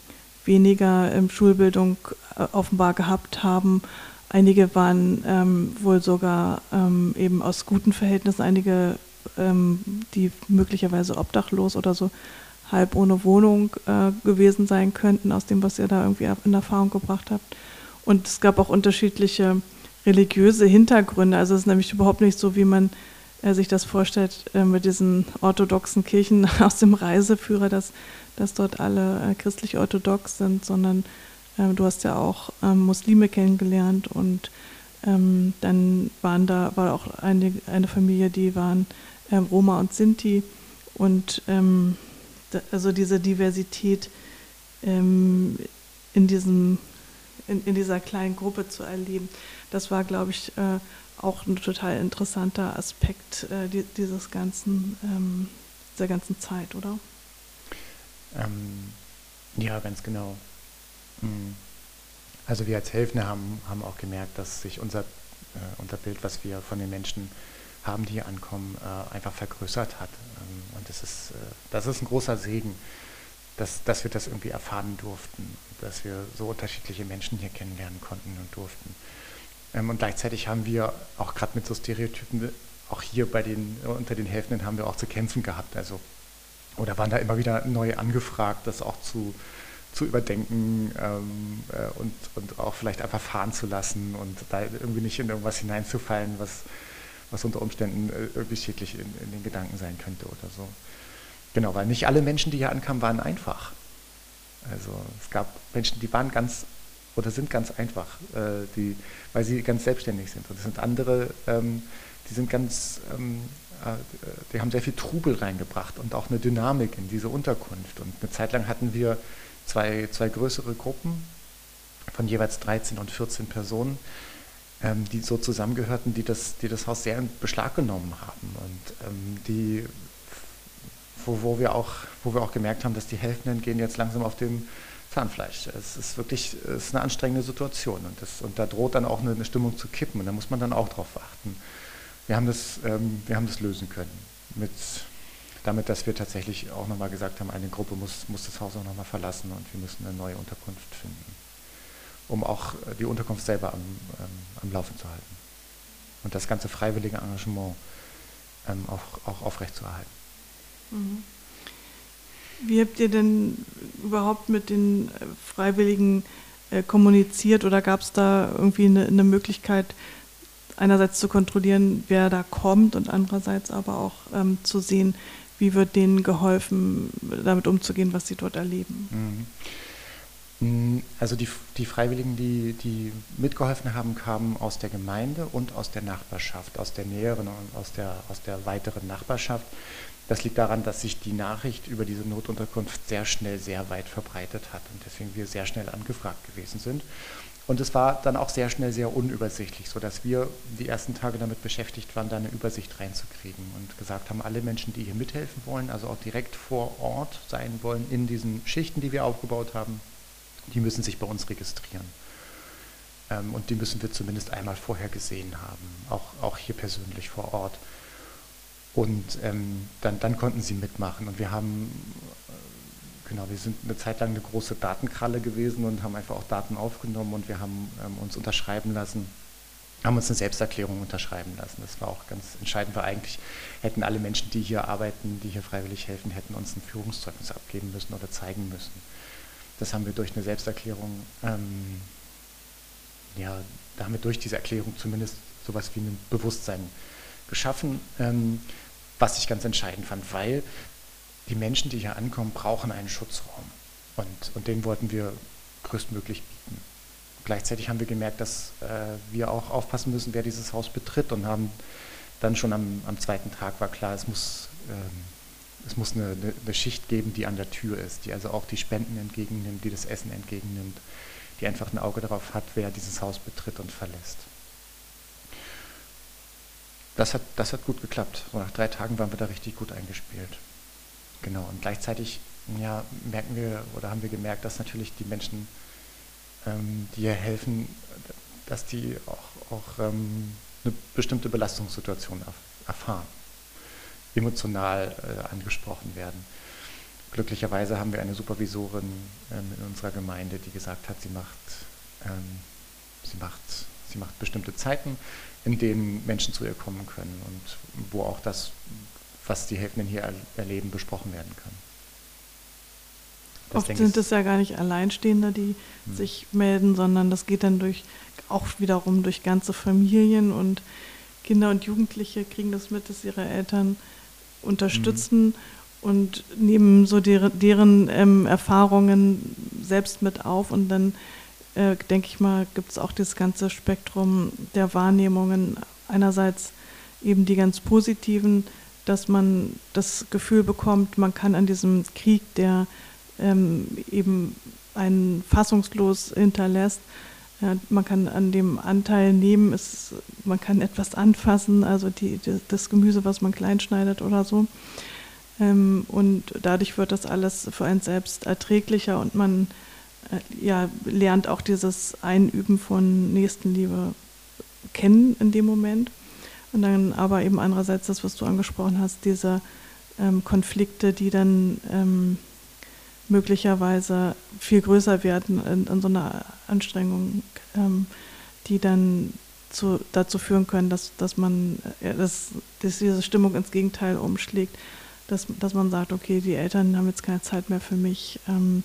weniger 0.45 1.13
ähm, 1.13 1.31
Schulbildung 1.31 1.97
äh, 2.37 2.45
offenbar 2.53 2.95
gehabt 2.95 3.43
haben. 3.43 3.83
Einige 4.29 4.75
waren 4.75 5.25
ähm, 5.27 5.77
wohl 5.81 6.03
sogar 6.03 6.63
ähm, 6.73 7.15
eben 7.17 7.43
aus 7.43 7.65
guten 7.65 7.93
Verhältnissen, 7.93 8.43
einige, 8.43 8.99
ähm, 9.39 9.81
die 10.15 10.31
möglicherweise 10.49 11.17
obdachlos 11.17 11.77
oder 11.77 11.95
so 11.95 12.11
halb 12.71 12.97
ohne 12.97 13.23
Wohnung 13.25 13.71
äh, 13.87 14.11
gewesen 14.25 14.67
sein 14.67 14.93
könnten, 14.93 15.31
aus 15.33 15.47
dem, 15.47 15.63
was 15.63 15.79
ihr 15.79 15.89
da 15.89 16.03
irgendwie 16.03 16.29
in 16.45 16.55
Erfahrung 16.55 16.91
gebracht 16.91 17.31
habt. 17.31 17.57
Und 18.05 18.27
es 18.27 18.41
gab 18.41 18.59
auch 18.59 18.69
unterschiedliche 18.69 19.61
religiöse 20.07 20.67
Hintergründe. 20.67 21.37
Also 21.37 21.55
es 21.55 21.63
ist 21.63 21.67
nämlich 21.67 21.93
überhaupt 21.93 22.21
nicht 22.21 22.39
so, 22.39 22.55
wie 22.55 22.65
man 22.65 22.91
äh, 23.43 23.53
sich 23.55 23.69
das 23.69 23.85
vorstellt 23.85 24.45
äh, 24.55 24.65
mit 24.65 24.85
diesen 24.85 25.27
orthodoxen 25.41 26.05
Kirchen 26.05 26.49
aus 26.61 26.79
dem 26.79 26.95
Reiseführer, 26.95 27.69
dass, 27.69 27.93
dass 28.37 28.55
dort 28.55 28.81
alle 28.81 29.31
äh, 29.31 29.35
christlich-orthodox 29.35 30.39
sind, 30.39 30.65
sondern 30.65 31.05
ähm, 31.59 31.77
du 31.77 31.85
hast 31.85 32.05
ja 32.05 32.17
auch 32.17 32.53
ähm, 32.63 32.87
Muslime 32.87 33.29
kennengelernt 33.29 34.09
und 34.09 34.51
ähm, 35.05 35.53
dann 35.61 36.11
waren 36.23 36.47
da 36.47 36.73
war 36.77 36.95
auch 36.95 37.19
eine, 37.19 37.53
eine 37.67 37.89
Familie, 37.89 38.31
die 38.31 38.55
waren 38.55 38.87
Roma 39.51 39.81
und 39.81 39.93
Sinti 39.93 40.45
und 40.95 41.43
also 42.71 42.93
diese 42.93 43.19
Diversität 43.19 44.09
in 44.83 45.59
diesem 46.15 46.79
in, 47.49 47.63
in, 47.65 47.75
dieser 47.75 47.99
kleinen 47.99 48.37
Gruppe 48.37 48.69
zu 48.69 48.85
erleben, 48.85 49.29
das 49.77 49.91
war, 49.91 50.05
glaube 50.05 50.31
ich, 50.31 50.57
äh, 50.57 50.81
auch 51.19 51.47
ein 51.47 51.57
total 51.57 51.99
interessanter 51.99 52.79
Aspekt 52.79 53.45
äh, 53.45 53.69
die, 53.69 53.83
dieses 53.83 54.31
ganzen, 54.31 54.97
ähm, 55.03 55.49
dieser 55.95 56.09
ganzen 56.09 56.41
Zeit, 56.41 56.75
oder? 56.75 56.99
Ähm, 58.35 58.93
ja, 59.57 59.79
ganz 59.81 60.03
genau. 60.03 60.35
Mhm. 61.21 61.55
Also 62.47 62.67
wir 62.67 62.77
als 62.77 62.93
Helfende 62.95 63.27
haben, 63.27 63.61
haben 63.69 63.85
auch 63.85 63.99
gemerkt, 63.99 64.39
dass 64.39 64.63
sich 64.63 64.81
unser, 64.81 65.01
äh, 65.01 65.59
unser 65.79 65.99
Bild, 65.99 66.25
was 66.25 66.43
wir 66.43 66.63
von 66.63 66.79
den 66.79 66.89
Menschen 66.89 67.31
haben, 67.85 68.07
die 68.07 68.15
hier 68.15 68.27
ankommen, 68.27 68.77
äh, 68.81 69.15
einfach 69.15 69.33
vergrößert 69.33 70.01
hat. 70.01 70.11
Ähm, 70.41 70.79
und 70.79 70.89
das 70.89 71.03
ist, 71.03 71.33
äh, 71.33 71.53
das 71.71 71.87
ist 71.87 72.01
ein 72.01 72.07
großer 72.07 72.39
Segen, 72.39 72.75
dass, 73.59 73.85
dass 73.85 74.05
wir 74.05 74.11
das 74.11 74.27
irgendwie 74.27 74.51
erfahren 74.51 74.97
durften, 75.03 75.57
dass 75.83 76.05
wir 76.05 76.25
so 76.39 76.47
unterschiedliche 76.47 77.05
Menschen 77.05 77.37
hier 77.39 77.51
kennenlernen 77.51 78.01
konnten 78.01 78.37
und 78.39 78.57
durften. 78.57 78.95
Ähm, 79.77 79.91
und 79.91 79.99
gleichzeitig 79.99 80.49
haben 80.49 80.67
wir 80.67 80.93
auch 81.19 81.35
gerade 81.35 81.53
mit 81.55 81.67
so 81.67 81.75
Stereotypen, 81.75 82.51
auch 82.89 83.03
hier 83.03 83.31
bei 83.31 83.43
den, 83.43 83.77
unter 83.85 84.15
den 84.15 84.27
Helfenden 84.27 84.67
haben 84.67 84.79
wir 84.79 84.87
auch 84.87 84.97
zu 84.97 85.07
kämpfen 85.07 85.43
gehabt. 85.43 85.77
Also, 85.77 86.01
oder 86.77 86.97
waren 86.99 87.11
da 87.11 87.19
immer 87.19 87.37
wieder 87.37 87.65
neu 87.67 87.97
angefragt, 87.97 88.67
das 88.67 88.83
auch 88.83 89.01
zu, 89.03 89.35
zu 89.93 90.05
überdenken 90.05 90.93
ähm, 90.99 91.65
äh, 91.73 91.99
und, 91.99 92.13
und 92.35 92.59
auch 92.59 92.75
vielleicht 92.75 93.03
einfach 93.03 93.21
fahren 93.21 93.53
zu 93.53 93.67
lassen 93.67 94.15
und 94.15 94.39
da 94.51 94.63
irgendwie 94.63 95.01
nicht 95.01 95.19
in 95.19 95.29
irgendwas 95.29 95.59
hineinzufallen, 95.59 96.39
was, 96.39 96.63
was 97.31 97.45
unter 97.45 97.63
Umständen 97.63 98.11
äh, 98.11 98.29
irgendwie 98.35 98.57
schädlich 98.57 98.95
in, 98.95 99.13
in, 99.23 99.33
den 99.33 99.43
Gedanken 99.43 99.77
sein 99.79 99.99
könnte 99.99 100.27
oder 100.27 100.51
so. 100.57 100.69
Genau, 101.55 101.75
weil 101.75 101.87
nicht 101.87 102.07
alle 102.07 102.23
Menschen, 102.23 102.53
die 102.53 102.59
hier 102.59 102.71
ankamen, 102.71 103.03
waren 103.03 103.21
einfach. 103.21 103.73
Also 104.71 104.91
es 105.23 105.31
gab 105.31 105.49
Menschen, 105.75 105.99
die 106.01 106.13
waren 106.13 106.31
ganz 106.31 106.67
oder 107.17 107.31
sind 107.31 107.51
ganz 107.51 107.73
einfach, 107.73 108.07
äh, 108.35 108.67
die, 108.77 108.97
weil 109.33 109.45
sie 109.45 109.63
ganz 109.63 109.85
selbstständig 109.85 110.31
sind. 110.31 110.49
Und 110.51 110.57
es 110.57 110.63
sind 110.63 110.79
andere, 110.79 111.31
ähm, 111.47 111.83
die 112.31 112.35
sind 112.35 112.51
ganz, 112.51 113.01
ähm, 113.17 113.41
äh, 113.85 113.95
die 114.53 114.61
haben 114.61 114.71
sehr 114.71 114.83
viel 114.83 114.93
Trubel 114.93 115.35
reingebracht 115.35 115.99
und 115.99 116.15
auch 116.15 116.31
eine 116.31 116.39
Dynamik 116.39 116.99
in 116.99 117.09
diese 117.09 117.29
Unterkunft. 117.29 118.01
Und 118.01 118.13
eine 118.21 118.31
Zeit 118.31 118.53
lang 118.53 118.69
hatten 118.69 118.93
wir 118.95 119.19
zwei, 119.65 120.09
zwei 120.13 120.29
größere 120.29 120.75
Gruppen 120.75 121.25
von 122.13 122.29
jeweils 122.29 122.61
13 122.61 122.99
und 122.99 123.11
14 123.11 123.47
Personen, 123.47 123.99
ähm, 124.83 125.07
die 125.11 125.21
so 125.21 125.39
zusammengehörten, 125.39 126.13
die 126.13 126.23
das, 126.23 126.57
die 126.59 126.69
das 126.69 126.87
Haus 126.87 127.03
sehr 127.03 127.19
in 127.19 127.31
Beschlag 127.41 127.75
genommen 127.75 128.13
haben 128.21 128.57
und 128.57 129.09
ähm, 129.09 129.39
die, 129.49 129.87
wo, 131.25 131.41
wo, 131.43 131.59
wir 131.59 131.75
auch, 131.75 131.93
wo 132.25 132.35
wir 132.35 132.43
auch 132.43 132.53
gemerkt 132.53 132.85
haben, 132.85 132.95
dass 132.95 133.07
die 133.07 133.17
Helfenden 133.17 133.63
gehen 133.63 133.79
jetzt 133.79 133.97
langsam 133.97 134.23
auf 134.23 134.37
dem 134.37 134.69
Zahnfleisch. 135.17 135.69
Es 135.69 135.97
ist 135.97 136.19
wirklich 136.19 136.55
es 136.69 136.89
ist 136.89 136.95
eine 136.95 137.03
anstrengende 137.03 137.43
Situation 137.43 138.05
und, 138.05 138.21
das, 138.21 138.43
und 138.43 138.59
da 138.59 138.67
droht 138.67 138.95
dann 138.95 139.07
auch 139.07 139.21
eine, 139.21 139.31
eine, 139.31 139.47
Stimmung 139.47 139.79
zu 139.79 139.89
kippen 139.89 140.21
und 140.21 140.27
da 140.27 140.33
muss 140.33 140.51
man 140.51 140.61
dann 140.61 140.75
auch 140.75 140.91
drauf 140.91 141.07
achten. 141.17 141.57
Wir 142.27 142.37
haben 142.37 142.47
das, 142.47 142.81
ähm, 142.85 143.23
wir 143.27 143.37
haben 143.37 143.47
das 143.47 143.61
lösen 143.61 143.89
können 143.89 144.11
mit 144.57 144.71
damit, 145.65 145.89
dass 145.89 146.07
wir 146.07 146.15
tatsächlich 146.15 146.71
auch 146.71 146.87
nochmal 146.87 147.09
gesagt 147.09 147.41
haben, 147.41 147.51
eine 147.51 147.69
Gruppe 147.69 147.97
muss, 147.97 148.29
muss 148.29 148.45
das 148.45 148.61
Haus 148.61 148.77
auch 148.77 148.85
nochmal 148.85 149.07
verlassen 149.07 149.51
und 149.53 149.65
wir 149.73 149.81
müssen 149.81 150.07
eine 150.07 150.15
neue 150.15 150.37
Unterkunft 150.37 150.95
finden, 150.95 151.35
um 152.29 152.45
auch 152.45 152.75
die 152.99 153.07
Unterkunft 153.07 153.47
selber 153.47 153.73
am, 153.73 153.81
ähm, 153.81 154.27
am 154.63 154.71
Laufen 154.71 154.99
zu 154.99 155.09
halten 155.09 155.37
und 156.25 156.35
das 156.35 156.47
ganze 156.47 156.69
freiwillige 156.69 157.17
Engagement 157.17 157.75
ähm, 158.69 158.85
auch, 158.89 159.27
auch 159.27 159.41
aufrechtzuerhalten. 159.41 160.11
Mhm. 160.91 161.25
Wie 162.65 162.81
habt 162.81 162.99
ihr 163.01 163.09
denn 163.09 163.59
überhaupt 164.03 164.49
mit 164.49 164.71
den 164.71 165.09
äh, 165.09 165.27
Freiwilligen 165.45 166.23
äh, 166.71 166.83
kommuniziert 166.83 167.65
oder 167.65 167.83
gab 167.83 168.01
es 168.01 168.13
da 168.13 168.51
irgendwie 168.57 168.87
eine, 168.87 169.07
eine 169.07 169.25
Möglichkeit, 169.25 169.87
einerseits 170.77 171.19
zu 171.19 171.29
kontrollieren, 171.29 172.05
wer 172.09 172.31
da 172.31 172.45
kommt 172.49 172.97
und 172.97 173.09
andererseits 173.09 173.71
aber 173.71 173.99
auch 173.99 174.15
ähm, 174.35 174.59
zu 174.63 174.81
sehen, 174.81 175.15
wie 175.59 175.75
wird 175.75 175.97
denen 175.97 176.23
geholfen, 176.23 177.11
damit 177.45 177.67
umzugehen, 177.67 178.13
was 178.13 178.27
sie 178.27 178.35
dort 178.35 178.57
erleben? 178.57 179.09
Mhm. 179.11 179.47
Mm, 180.61 180.99
also 181.21 181.37
die, 181.37 181.49
die 181.77 181.87
Freiwilligen, 181.87 182.37
die, 182.37 182.73
die 182.73 183.13
mitgeholfen 183.37 183.95
haben, 183.95 184.15
kamen 184.15 184.57
aus 184.57 184.79
der 184.79 184.89
Gemeinde 184.89 185.47
und 185.53 185.75
aus 185.75 185.91
der 185.91 186.03
Nachbarschaft, 186.03 186.79
aus 186.79 186.93
der 186.93 187.05
näheren 187.05 187.49
und 187.49 187.79
aus 187.79 187.93
der, 187.93 188.17
aus 188.29 188.41
der 188.43 188.65
weiteren 188.65 189.07
Nachbarschaft. 189.07 189.67
Das 190.29 190.43
liegt 190.43 190.59
daran, 190.59 190.83
dass 190.83 191.03
sich 191.03 191.21
die 191.21 191.33
Nachricht 191.33 191.87
über 191.87 192.05
diese 192.05 192.23
Notunterkunft 192.23 193.09
sehr 193.09 193.25
schnell 193.25 193.59
sehr 193.59 193.91
weit 193.91 194.09
verbreitet 194.09 194.73
hat 194.73 194.83
und 194.93 195.01
deswegen 195.05 195.35
wir 195.37 195.47
sehr 195.47 195.67
schnell 195.67 195.89
angefragt 195.89 196.45
gewesen 196.49 196.81
sind. 196.81 197.03
Und 197.69 197.81
es 197.81 197.95
war 197.95 198.21
dann 198.23 198.37
auch 198.37 198.49
sehr 198.49 198.71
schnell 198.71 198.93
sehr 198.93 199.17
unübersichtlich, 199.17 199.89
sodass 199.89 200.25
wir 200.25 200.49
die 200.79 200.89
ersten 200.89 201.15
Tage 201.15 201.39
damit 201.39 201.63
beschäftigt 201.63 202.15
waren, 202.15 202.29
da 202.29 202.37
eine 202.37 202.49
Übersicht 202.49 203.01
reinzukriegen 203.01 203.65
und 203.77 203.99
gesagt 203.99 204.31
haben, 204.31 204.41
alle 204.41 204.63
Menschen, 204.63 204.93
die 204.93 205.03
hier 205.03 205.15
mithelfen 205.15 205.63
wollen, 205.65 205.91
also 205.91 206.07
auch 206.07 206.19
direkt 206.25 206.55
vor 206.55 207.01
Ort 207.01 207.41
sein 207.49 207.81
wollen 207.83 208.07
in 208.11 208.29
diesen 208.29 208.63
Schichten, 208.67 209.01
die 209.01 209.11
wir 209.11 209.25
aufgebaut 209.25 209.75
haben, 209.75 210.01
die 210.75 210.81
müssen 210.81 211.03
sich 211.03 211.19
bei 211.19 211.27
uns 211.27 211.49
registrieren. 211.49 212.07
Ähm, 213.31 213.55
und 213.55 213.71
die 213.71 213.75
müssen 213.75 214.01
wir 214.03 214.13
zumindest 214.13 214.53
einmal 214.53 214.77
vorher 214.77 215.09
gesehen 215.09 215.61
haben, 215.61 216.07
auch, 216.11 216.43
auch 216.43 216.59
hier 216.59 216.75
persönlich 216.75 217.31
vor 217.31 217.53
Ort. 217.53 217.79
Und 218.95 219.39
ähm, 219.43 219.89
dann, 220.01 220.19
dann 220.21 220.37
konnten 220.39 220.63
sie 220.63 220.75
mitmachen. 220.75 221.29
Und 221.29 221.39
wir 221.39 221.51
haben 221.51 221.91
Genau, 223.29 223.49
wir 223.51 223.59
sind 223.59 223.77
eine 223.85 223.97
Zeit 223.97 224.21
lang 224.21 224.31
eine 224.31 224.41
große 224.41 224.77
Datenkralle 224.77 225.41
gewesen 225.41 225.85
und 225.85 226.03
haben 226.03 226.15
einfach 226.15 226.37
auch 226.37 226.45
Daten 226.45 226.77
aufgenommen 226.77 227.35
und 227.35 227.49
wir 227.49 227.59
haben 227.59 227.91
ähm, 228.05 228.19
uns 228.19 228.37
unterschreiben 228.37 228.95
lassen, 228.95 229.27
haben 230.05 230.17
uns 230.17 230.29
eine 230.29 230.37
Selbsterklärung 230.37 231.01
unterschreiben 231.01 231.53
lassen. 231.57 231.83
Das 231.83 232.01
war 232.01 232.09
auch 232.09 232.25
ganz 232.29 232.45
entscheidend, 232.61 232.95
weil 232.95 233.05
eigentlich 233.05 233.41
hätten 233.83 234.05
alle 234.05 234.21
Menschen, 234.21 234.51
die 234.51 234.63
hier 234.63 234.87
arbeiten, 234.87 235.41
die 235.43 235.49
hier 235.49 235.63
freiwillig 235.63 236.07
helfen, 236.07 236.31
hätten 236.31 236.55
uns 236.55 236.77
ein 236.77 236.83
Führungszeugnis 236.83 237.51
abgeben 237.51 237.91
müssen 237.93 238.15
oder 238.15 238.31
zeigen 238.31 238.69
müssen. 238.69 238.93
Das 239.79 239.93
haben 239.93 240.07
wir 240.07 240.13
durch 240.13 240.33
eine 240.35 240.43
Selbsterklärung, 240.43 241.23
ähm, 241.43 242.01
ja, 243.37 243.61
damit 243.97 244.25
durch 244.25 244.39
diese 244.39 244.57
Erklärung 244.57 244.95
zumindest 244.97 245.35
sowas 245.67 245.91
wie 245.95 246.01
ein 246.01 246.19
Bewusstsein 246.31 246.81
geschaffen, 247.49 248.01
ähm, 248.19 248.61
was 249.19 249.39
ich 249.39 249.47
ganz 249.47 249.65
entscheidend 249.65 250.07
fand, 250.07 250.33
weil 250.33 250.63
die 251.49 251.55
Menschen, 251.55 251.91
die 251.91 251.99
hier 251.99 252.17
ankommen, 252.17 252.51
brauchen 252.53 252.91
einen 252.93 253.09
Schutzraum. 253.09 253.65
Und, 254.17 254.27
und 254.55 254.67
den 254.67 254.85
wollten 254.85 255.11
wir 255.11 255.33
größtmöglich 255.85 256.43
bieten. 256.43 256.81
Gleichzeitig 257.45 257.89
haben 257.89 258.01
wir 258.01 258.07
gemerkt, 258.07 258.41
dass 258.41 258.73
äh, 258.81 258.87
wir 259.31 259.51
auch 259.51 259.71
aufpassen 259.71 260.13
müssen, 260.13 260.35
wer 260.35 260.43
dieses 260.43 260.73
Haus 260.73 260.89
betritt 260.89 261.31
und 261.33 261.47
haben 261.47 261.71
dann 262.41 262.57
schon 262.57 262.73
am, 262.73 263.03
am 263.07 263.19
zweiten 263.19 263.51
Tag 263.53 263.81
war 263.81 263.89
klar, 263.89 264.15
es 264.15 264.27
muss, 264.27 264.69
ähm, 264.91 265.25
es 265.87 265.97
muss 265.97 266.13
eine, 266.13 266.37
eine, 266.65 266.75
Schicht 266.75 267.09
geben, 267.09 267.33
die 267.33 267.47
an 267.47 267.57
der 267.57 267.71
Tür 267.71 267.99
ist, 267.99 268.25
die 268.25 268.33
also 268.33 268.51
auch 268.51 268.67
die 268.67 268.77
Spenden 268.77 269.19
entgegennimmt, 269.19 269.85
die 269.85 269.91
das 269.91 270.05
Essen 270.05 270.33
entgegennimmt, 270.33 270.99
die 271.61 271.67
einfach 271.67 271.93
ein 271.93 271.99
Auge 271.99 272.21
darauf 272.21 272.55
hat, 272.55 272.65
wer 272.75 272.91
dieses 272.91 273.21
Haus 273.23 273.39
betritt 273.39 273.79
und 273.79 273.93
verlässt. 273.93 274.39
Das 277.17 277.33
hat, 277.35 277.43
das 277.57 277.73
hat 277.73 277.85
gut 277.87 278.03
geklappt. 278.03 278.45
So 278.53 278.59
nach 278.59 278.71
drei 278.73 278.89
Tagen 278.89 279.19
waren 279.19 279.31
wir 279.31 279.39
da 279.39 279.47
richtig 279.47 279.77
gut 279.77 279.93
eingespielt. 279.93 280.59
Genau, 281.43 281.67
und 281.71 281.81
gleichzeitig 281.81 282.41
ja, 282.81 283.05
merken 283.31 283.57
wir 283.57 283.83
oder 283.95 284.11
haben 284.11 284.23
wir 284.23 284.29
gemerkt, 284.29 284.65
dass 284.65 284.79
natürlich 284.79 285.13
die 285.19 285.25
Menschen, 285.25 285.69
ähm, 286.67 287.09
die 287.17 287.23
hier 287.23 287.33
helfen, 287.33 287.89
dass 288.67 288.85
die 288.85 289.17
auch, 289.27 289.73
auch 289.73 289.99
ähm, 290.01 290.53
eine 290.85 290.93
bestimmte 291.15 291.49
Belastungssituation 291.49 292.43
erfahren, 292.87 293.27
emotional 294.37 295.15
äh, 295.23 295.53
angesprochen 295.53 296.15
werden. 296.15 296.45
Glücklicherweise 297.33 297.99
haben 297.99 298.13
wir 298.13 298.21
eine 298.21 298.35
Supervisorin 298.35 299.11
ähm, 299.51 299.73
in 299.79 299.87
unserer 299.87 300.11
Gemeinde, 300.11 300.59
die 300.59 300.71
gesagt 300.71 301.09
hat, 301.09 301.21
sie 301.21 301.29
macht, 301.29 301.47
ähm, 302.25 302.61
sie, 303.25 303.37
macht, 303.39 303.61
sie 304.11 304.19
macht 304.19 304.39
bestimmte 304.39 304.75
Zeiten, 304.75 305.19
in 305.65 305.79
denen 305.79 306.25
Menschen 306.27 306.55
zu 306.55 306.65
ihr 306.65 306.75
kommen 306.75 307.07
können 307.07 307.43
und 307.47 308.11
wo 308.13 308.23
auch 308.23 308.41
das, 308.41 308.71
was 309.47 309.67
die 309.67 309.77
Helfenden 309.77 310.09
hier 310.09 310.23
er 310.23 310.35
erleben, 310.57 310.91
besprochen 310.91 311.33
werden 311.33 311.53
kann. 311.63 311.73
Das 313.71 313.83
Oft 313.83 313.97
sind 313.97 314.17
es 314.17 314.31
ja 314.31 314.43
gar 314.43 314.59
nicht 314.59 314.79
Alleinstehende, 314.79 315.51
die 315.51 315.75
hm. 316.07 316.17
sich 316.17 316.47
melden, 316.53 316.95
sondern 316.95 317.31
das 317.31 317.47
geht 317.47 317.65
dann 317.65 317.79
durch 317.79 318.05
auch 318.49 318.67
wiederum 318.79 319.23
durch 319.23 319.43
ganze 319.43 319.73
Familien 319.73 320.53
und 320.53 320.83
Kinder 321.43 321.71
und 321.71 321.85
Jugendliche 321.85 322.45
kriegen 322.45 322.73
das 322.73 322.91
mit, 322.91 323.09
dass 323.09 323.25
ihre 323.25 323.45
Eltern 323.45 323.97
unterstützen. 324.67 325.55
Hm 325.55 325.55
und 326.07 326.45
nehmen 326.57 327.05
so 327.07 327.19
deren, 327.19 327.59
deren 327.59 328.09
ähm, 328.09 328.47
Erfahrungen 328.47 329.57
selbst 329.83 330.23
mit 330.23 330.45
auf 330.45 330.71
und 330.71 330.89
dann 330.89 331.15
äh, 331.75 331.97
denke 332.09 332.29
ich 332.29 332.39
mal, 332.39 332.67
gibt 332.75 332.93
es 332.93 332.99
auch 332.99 333.11
das 333.11 333.35
ganze 333.35 333.71
Spektrum 333.71 334.53
der 334.77 334.95
Wahrnehmungen. 334.95 335.77
Einerseits 336.07 336.71
eben 337.23 337.45
die 337.45 337.57
ganz 337.57 337.81
positiven, 337.81 338.65
dass 339.05 339.27
man 339.27 339.75
das 339.95 340.27
Gefühl 340.31 340.63
bekommt, 340.63 341.19
man 341.19 341.35
kann 341.35 341.57
an 341.57 341.67
diesem 341.67 342.05
Krieg, 342.15 342.43
der 342.55 342.87
ähm, 343.41 343.89
eben 344.11 344.55
einen 344.95 345.43
fassungslos 345.49 346.33
hinterlässt, 346.35 347.01
ja, 347.61 347.77
man 347.89 348.05
kann 348.05 348.29
an 348.29 348.53
dem 348.53 348.79
Anteil 348.79 349.33
nehmen, 349.33 349.73
es, 349.73 350.15
man 350.45 350.61
kann 350.61 350.83
etwas 350.83 351.15
anfassen, 351.15 351.85
also 351.85 352.11
die, 352.11 352.39
die, 352.39 352.61
das 352.69 352.91
Gemüse, 352.91 353.25
was 353.25 353.41
man 353.41 353.53
kleinschneidet 353.53 354.21
oder 354.21 354.45
so. 354.45 354.67
Ähm, 355.59 356.05
und 356.09 356.43
dadurch 356.63 356.99
wird 356.99 357.13
das 357.13 357.25
alles 357.25 357.69
für 357.73 357.87
einen 357.87 358.03
selbst 358.03 358.45
erträglicher 358.47 359.21
und 359.21 359.35
man 359.35 359.69
äh, 360.31 360.65
ja, 360.65 360.91
lernt 361.05 361.49
auch 361.49 361.63
dieses 361.63 362.23
Einüben 362.23 362.79
von 362.79 363.33
Nächstenliebe 363.33 364.15
kennen 364.93 365.37
in 365.41 365.53
dem 365.53 365.65
Moment. 365.65 366.11
Und 366.73 366.83
dann 366.83 367.15
aber 367.15 367.43
eben 367.43 367.59
andererseits 367.59 368.07
das, 368.07 368.23
was 368.23 368.37
du 368.37 368.45
angesprochen 368.45 368.99
hast, 369.01 369.25
diese 369.25 369.63
ähm, 370.19 370.45
Konflikte, 370.45 371.13
die 371.13 371.31
dann 371.31 371.81
ähm, 371.91 372.39
möglicherweise 373.29 374.35
viel 374.61 374.81
größer 374.81 375.25
werden 375.25 375.65
in, 375.67 375.87
in 375.87 376.01
so 376.01 376.09
einer 376.09 376.45
Anstrengung, 376.69 377.43
ähm, 377.77 378.07
die 378.67 378.79
dann 378.79 379.33
zu, 379.71 380.01
dazu 380.13 380.39
führen 380.39 380.67
können, 380.67 380.91
dass, 380.91 381.13
dass 381.19 381.37
man 381.37 381.79
äh, 382.01 382.15
dass, 382.15 382.49
dass 382.81 382.99
diese 382.99 383.23
Stimmung 383.23 383.55
ins 383.55 383.71
Gegenteil 383.71 384.17
umschlägt 384.17 384.77
dass, 385.29 385.47
dass 385.61 385.75
man 385.75 385.91
sagt, 385.91 386.13
okay, 386.13 386.41
die 386.41 386.55
Eltern 386.55 386.97
haben 386.97 387.07
jetzt 387.07 387.23
keine 387.23 387.43
Zeit 387.43 387.69
mehr 387.71 387.81
für 387.81 387.97
mich 387.97 388.41
ähm, 388.49 388.85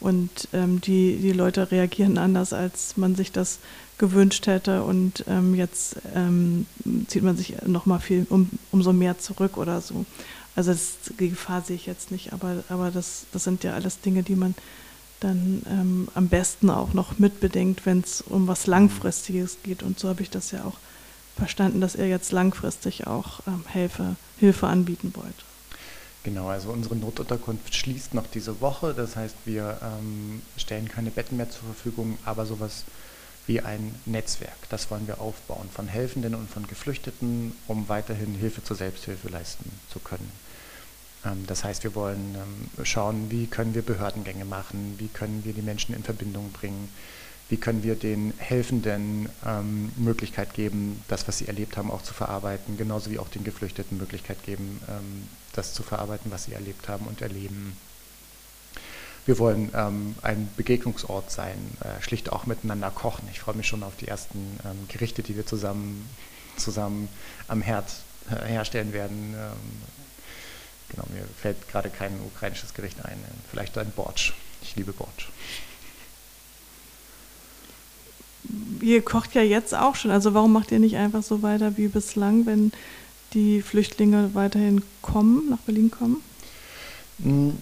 und 0.00 0.48
ähm, 0.52 0.80
die, 0.80 1.16
die 1.16 1.32
Leute 1.32 1.70
reagieren 1.70 2.18
anders, 2.18 2.52
als 2.52 2.96
man 2.96 3.14
sich 3.14 3.32
das 3.32 3.58
gewünscht 3.98 4.46
hätte 4.46 4.82
und 4.82 5.24
ähm, 5.28 5.54
jetzt 5.54 5.96
ähm, 6.14 6.66
zieht 7.06 7.22
man 7.22 7.36
sich 7.36 7.54
nochmal 7.66 8.00
viel 8.00 8.26
um, 8.28 8.50
umso 8.70 8.92
mehr 8.92 9.18
zurück 9.18 9.56
oder 9.56 9.80
so. 9.80 10.04
Also 10.54 10.72
das, 10.72 10.94
die 11.18 11.30
Gefahr 11.30 11.62
sehe 11.62 11.76
ich 11.76 11.86
jetzt 11.86 12.10
nicht, 12.10 12.32
aber, 12.32 12.62
aber 12.68 12.90
das, 12.90 13.24
das 13.32 13.44
sind 13.44 13.64
ja 13.64 13.72
alles 13.72 14.00
Dinge, 14.00 14.22
die 14.22 14.36
man 14.36 14.54
dann 15.20 15.62
ähm, 15.68 16.08
am 16.14 16.28
besten 16.28 16.68
auch 16.68 16.94
noch 16.94 17.18
mitbedenkt, 17.18 17.86
wenn 17.86 18.00
es 18.00 18.20
um 18.22 18.48
was 18.48 18.66
Langfristiges 18.66 19.58
geht. 19.62 19.82
Und 19.82 19.98
so 19.98 20.08
habe 20.08 20.22
ich 20.22 20.30
das 20.30 20.50
ja 20.50 20.64
auch 20.64 20.76
verstanden, 21.36 21.80
dass 21.80 21.94
ihr 21.94 22.08
jetzt 22.08 22.32
langfristig 22.32 23.06
auch 23.06 23.40
ähm, 23.46 23.64
Hilfe, 23.72 24.16
Hilfe 24.38 24.66
anbieten 24.66 25.12
wollt. 25.16 25.44
Genau, 26.24 26.48
also 26.48 26.70
unsere 26.70 26.96
Notunterkunft 26.96 27.74
schließt 27.74 28.14
noch 28.14 28.26
diese 28.26 28.60
Woche. 28.60 28.94
Das 28.94 29.16
heißt, 29.16 29.34
wir 29.44 29.78
ähm, 29.82 30.42
stellen 30.56 30.88
keine 30.88 31.10
Betten 31.10 31.36
mehr 31.36 31.50
zur 31.50 31.64
Verfügung, 31.64 32.18
aber 32.24 32.46
sowas 32.46 32.84
wie 33.46 33.60
ein 33.60 33.94
Netzwerk. 34.06 34.68
Das 34.70 34.90
wollen 34.90 35.06
wir 35.06 35.20
aufbauen 35.20 35.68
von 35.72 35.88
Helfenden 35.88 36.34
und 36.34 36.48
von 36.48 36.66
Geflüchteten, 36.66 37.52
um 37.66 37.88
weiterhin 37.88 38.34
Hilfe 38.34 38.62
zur 38.62 38.76
Selbsthilfe 38.76 39.28
leisten 39.28 39.70
zu 39.92 39.98
können. 39.98 40.30
Ähm, 41.24 41.44
das 41.46 41.64
heißt, 41.64 41.84
wir 41.84 41.94
wollen 41.94 42.36
ähm, 42.36 42.84
schauen, 42.84 43.30
wie 43.30 43.46
können 43.46 43.74
wir 43.74 43.82
Behördengänge 43.82 44.44
machen, 44.44 44.94
wie 44.98 45.08
können 45.08 45.44
wir 45.44 45.52
die 45.52 45.62
Menschen 45.62 45.94
in 45.94 46.02
Verbindung 46.02 46.52
bringen, 46.52 46.88
wie 47.48 47.56
können 47.56 47.82
wir 47.82 47.96
den 47.96 48.32
Helfenden 48.38 49.28
ähm, 49.44 49.92
Möglichkeit 49.96 50.54
geben, 50.54 51.02
das, 51.08 51.28
was 51.28 51.38
sie 51.38 51.48
erlebt 51.48 51.76
haben, 51.76 51.90
auch 51.90 52.02
zu 52.02 52.14
verarbeiten, 52.14 52.76
genauso 52.76 53.10
wie 53.10 53.18
auch 53.18 53.28
den 53.28 53.44
Geflüchteten 53.44 53.98
Möglichkeit 53.98 54.42
geben, 54.44 54.80
ähm, 54.88 55.28
das 55.52 55.74
zu 55.74 55.82
verarbeiten, 55.82 56.30
was 56.30 56.44
sie 56.44 56.52
erlebt 56.52 56.88
haben 56.88 57.06
und 57.06 57.20
erleben. 57.20 57.76
Wir 59.24 59.38
wollen 59.38 59.70
ähm, 59.74 60.16
ein 60.22 60.48
Begegnungsort 60.56 61.30
sein, 61.30 61.56
äh, 61.80 62.02
schlicht 62.02 62.32
auch 62.32 62.46
miteinander 62.46 62.90
kochen. 62.90 63.28
Ich 63.30 63.40
freue 63.40 63.54
mich 63.54 63.68
schon 63.68 63.82
auf 63.82 63.96
die 63.96 64.08
ersten 64.08 64.58
ähm, 64.64 64.88
Gerichte, 64.88 65.22
die 65.22 65.36
wir 65.36 65.46
zusammen, 65.46 66.08
zusammen 66.56 67.08
am 67.46 67.62
Herd 67.62 67.86
äh, 68.30 68.46
herstellen 68.46 68.92
werden. 68.92 69.34
Ähm, 69.34 69.72
genau, 70.88 71.04
mir 71.12 71.24
fällt 71.40 71.68
gerade 71.68 71.88
kein 71.88 72.12
ukrainisches 72.34 72.74
Gericht 72.74 73.04
ein. 73.04 73.16
Vielleicht 73.50 73.78
ein 73.78 73.92
Bortsch. 73.92 74.32
Ich 74.62 74.74
liebe 74.74 74.92
Bortsch. 74.92 75.28
Ihr 78.80 79.02
kocht 79.02 79.34
ja 79.34 79.42
jetzt 79.42 79.74
auch 79.74 79.94
schon. 79.94 80.10
Also 80.10 80.34
warum 80.34 80.52
macht 80.52 80.72
ihr 80.72 80.80
nicht 80.80 80.96
einfach 80.96 81.22
so 81.22 81.42
weiter 81.42 81.76
wie 81.76 81.86
bislang, 81.86 82.44
wenn 82.46 82.72
die 83.34 83.62
Flüchtlinge 83.62 84.34
weiterhin 84.34 84.82
kommen, 85.00 85.48
nach 85.48 85.58
Berlin 85.58 85.92
kommen? 85.92 86.22
Hm, 87.22 87.56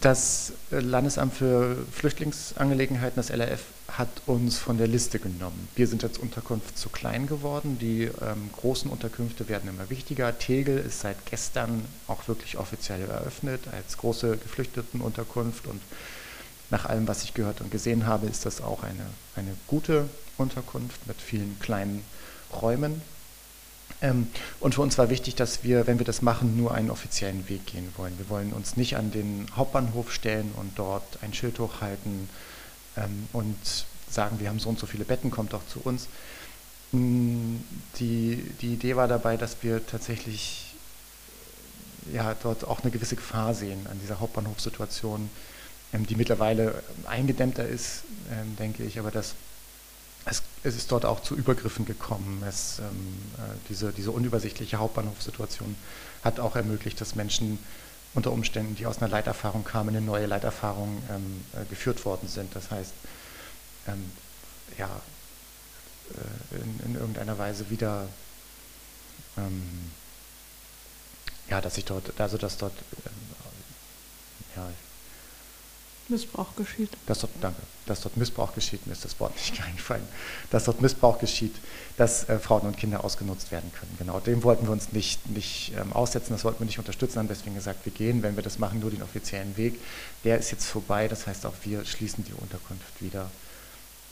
das 0.00 0.52
Landesamt 0.70 1.34
für 1.34 1.76
Flüchtlingsangelegenheiten, 1.92 3.16
das 3.16 3.30
LRF, 3.30 3.62
hat 3.88 4.08
uns 4.26 4.56
von 4.56 4.78
der 4.78 4.86
Liste 4.86 5.18
genommen. 5.18 5.68
Wir 5.74 5.86
sind 5.86 6.04
als 6.04 6.18
Unterkunft 6.18 6.78
zu 6.78 6.88
klein 6.88 7.26
geworden. 7.26 7.78
Die 7.80 8.04
ähm, 8.04 8.50
großen 8.56 8.90
Unterkünfte 8.90 9.48
werden 9.48 9.68
immer 9.68 9.90
wichtiger. 9.90 10.38
Tegel 10.38 10.78
ist 10.78 11.00
seit 11.00 11.26
gestern 11.26 11.84
auch 12.06 12.28
wirklich 12.28 12.56
offiziell 12.56 13.02
eröffnet 13.02 13.62
als 13.72 13.98
große 13.98 14.36
Geflüchtetenunterkunft. 14.38 15.66
Und 15.66 15.80
nach 16.70 16.86
allem, 16.86 17.08
was 17.08 17.24
ich 17.24 17.34
gehört 17.34 17.60
und 17.60 17.70
gesehen 17.70 18.06
habe, 18.06 18.26
ist 18.26 18.46
das 18.46 18.60
auch 18.60 18.84
eine, 18.84 19.06
eine 19.34 19.54
gute 19.66 20.08
Unterkunft 20.38 21.06
mit 21.06 21.20
vielen 21.20 21.58
kleinen 21.58 22.04
Räumen. 22.62 23.02
Ähm, 24.02 24.28
und 24.60 24.74
für 24.74 24.82
uns 24.82 24.96
war 24.98 25.10
wichtig, 25.10 25.34
dass 25.34 25.62
wir, 25.62 25.86
wenn 25.86 25.98
wir 25.98 26.06
das 26.06 26.22
machen, 26.22 26.56
nur 26.56 26.74
einen 26.74 26.90
offiziellen 26.90 27.48
Weg 27.48 27.66
gehen 27.66 27.92
wollen. 27.96 28.16
Wir 28.18 28.28
wollen 28.28 28.52
uns 28.52 28.76
nicht 28.76 28.96
an 28.96 29.10
den 29.10 29.46
Hauptbahnhof 29.56 30.12
stellen 30.12 30.52
und 30.56 30.78
dort 30.78 31.18
ein 31.22 31.34
Schild 31.34 31.58
hochhalten 31.58 32.28
ähm, 32.96 33.28
und 33.32 33.56
sagen, 34.10 34.40
wir 34.40 34.48
haben 34.48 34.58
so 34.58 34.68
und 34.68 34.78
so 34.78 34.86
viele 34.86 35.04
Betten, 35.04 35.30
kommt 35.30 35.52
doch 35.52 35.66
zu 35.66 35.80
uns. 35.80 36.08
Mm, 36.92 37.56
die, 37.98 38.36
die 38.60 38.74
Idee 38.74 38.96
war 38.96 39.06
dabei, 39.06 39.36
dass 39.36 39.56
wir 39.62 39.86
tatsächlich 39.86 40.74
ja, 42.12 42.34
dort 42.42 42.64
auch 42.66 42.80
eine 42.80 42.90
gewisse 42.90 43.16
Gefahr 43.16 43.54
sehen 43.54 43.86
an 43.90 44.00
dieser 44.00 44.20
Hauptbahnhofsituation, 44.20 45.30
ähm, 45.92 46.06
die 46.06 46.16
mittlerweile 46.16 46.82
eingedämmter 47.06 47.66
ist, 47.66 48.04
denke 48.60 48.84
ich, 48.84 49.00
aber 49.00 49.10
dass 49.10 49.34
es, 50.30 50.42
es, 50.62 50.76
ist 50.76 50.92
dort 50.92 51.04
auch 51.04 51.20
zu 51.20 51.34
Übergriffen 51.34 51.84
gekommen. 51.84 52.42
Es, 52.48 52.78
ähm, 52.78 52.86
äh, 53.38 53.56
diese, 53.68 53.92
diese 53.92 54.12
unübersichtliche 54.12 54.78
Hauptbahnhofssituation 54.78 55.76
hat 56.24 56.38
auch 56.40 56.56
ermöglicht, 56.56 57.00
dass 57.00 57.16
Menschen 57.16 57.58
unter 58.14 58.32
Umständen, 58.32 58.76
die 58.76 58.86
aus 58.86 58.98
einer 58.98 59.08
Leiterfahrung 59.08 59.64
kamen, 59.64 59.90
in 59.90 59.96
eine 59.96 60.06
neue 60.06 60.26
Leiterfahrung 60.26 61.02
ähm, 61.10 61.44
äh, 61.52 61.64
geführt 61.66 62.04
worden 62.04 62.28
sind. 62.28 62.54
Das 62.54 62.70
heißt, 62.70 62.92
ähm, 63.88 64.10
ja, 64.78 64.88
äh, 66.10 66.56
in, 66.56 66.80
in, 66.86 66.94
irgendeiner 66.94 67.38
Weise 67.38 67.70
wieder, 67.70 68.06
ähm, 69.36 69.90
ja, 71.48 71.60
dass 71.60 71.76
ich 71.76 71.84
dort, 71.84 72.18
also 72.20 72.36
dass 72.38 72.56
dort, 72.56 72.74
ähm, 73.06 73.12
ja, 74.56 74.68
Missbrauch 76.10 76.54
geschieht. 76.56 76.90
Dass 77.06 77.20
dort, 77.20 77.32
danke, 77.40 77.60
dass 77.86 78.00
dort 78.00 78.16
Missbrauch 78.16 78.54
geschieht, 78.54 78.86
mir 78.86 78.92
ist 78.92 79.04
das 79.04 79.18
Wort 79.20 79.34
nicht 79.36 79.62
eingefallen, 79.66 80.06
dass 80.50 80.64
dort 80.64 80.80
Missbrauch 80.80 81.18
geschieht, 81.18 81.54
dass 81.96 82.28
äh, 82.28 82.38
Frauen 82.38 82.62
und 82.62 82.76
Kinder 82.76 83.04
ausgenutzt 83.04 83.50
werden 83.52 83.70
können. 83.72 83.94
Genau, 83.98 84.20
dem 84.20 84.42
wollten 84.42 84.66
wir 84.66 84.72
uns 84.72 84.92
nicht, 84.92 85.28
nicht 85.30 85.72
ähm, 85.76 85.92
aussetzen, 85.92 86.32
das 86.32 86.44
wollten 86.44 86.60
wir 86.60 86.66
nicht 86.66 86.78
unterstützen, 86.78 87.18
haben 87.18 87.28
deswegen 87.28 87.54
gesagt, 87.54 87.84
wir 87.84 87.92
gehen, 87.92 88.22
wenn 88.22 88.36
wir 88.36 88.42
das 88.42 88.58
machen, 88.58 88.80
nur 88.80 88.90
den 88.90 89.02
offiziellen 89.02 89.56
Weg. 89.56 89.80
Der 90.24 90.38
ist 90.38 90.50
jetzt 90.50 90.66
vorbei, 90.66 91.08
das 91.08 91.26
heißt 91.26 91.46
auch 91.46 91.54
wir 91.62 91.84
schließen 91.84 92.24
die 92.24 92.34
Unterkunft 92.34 93.00
wieder 93.00 93.30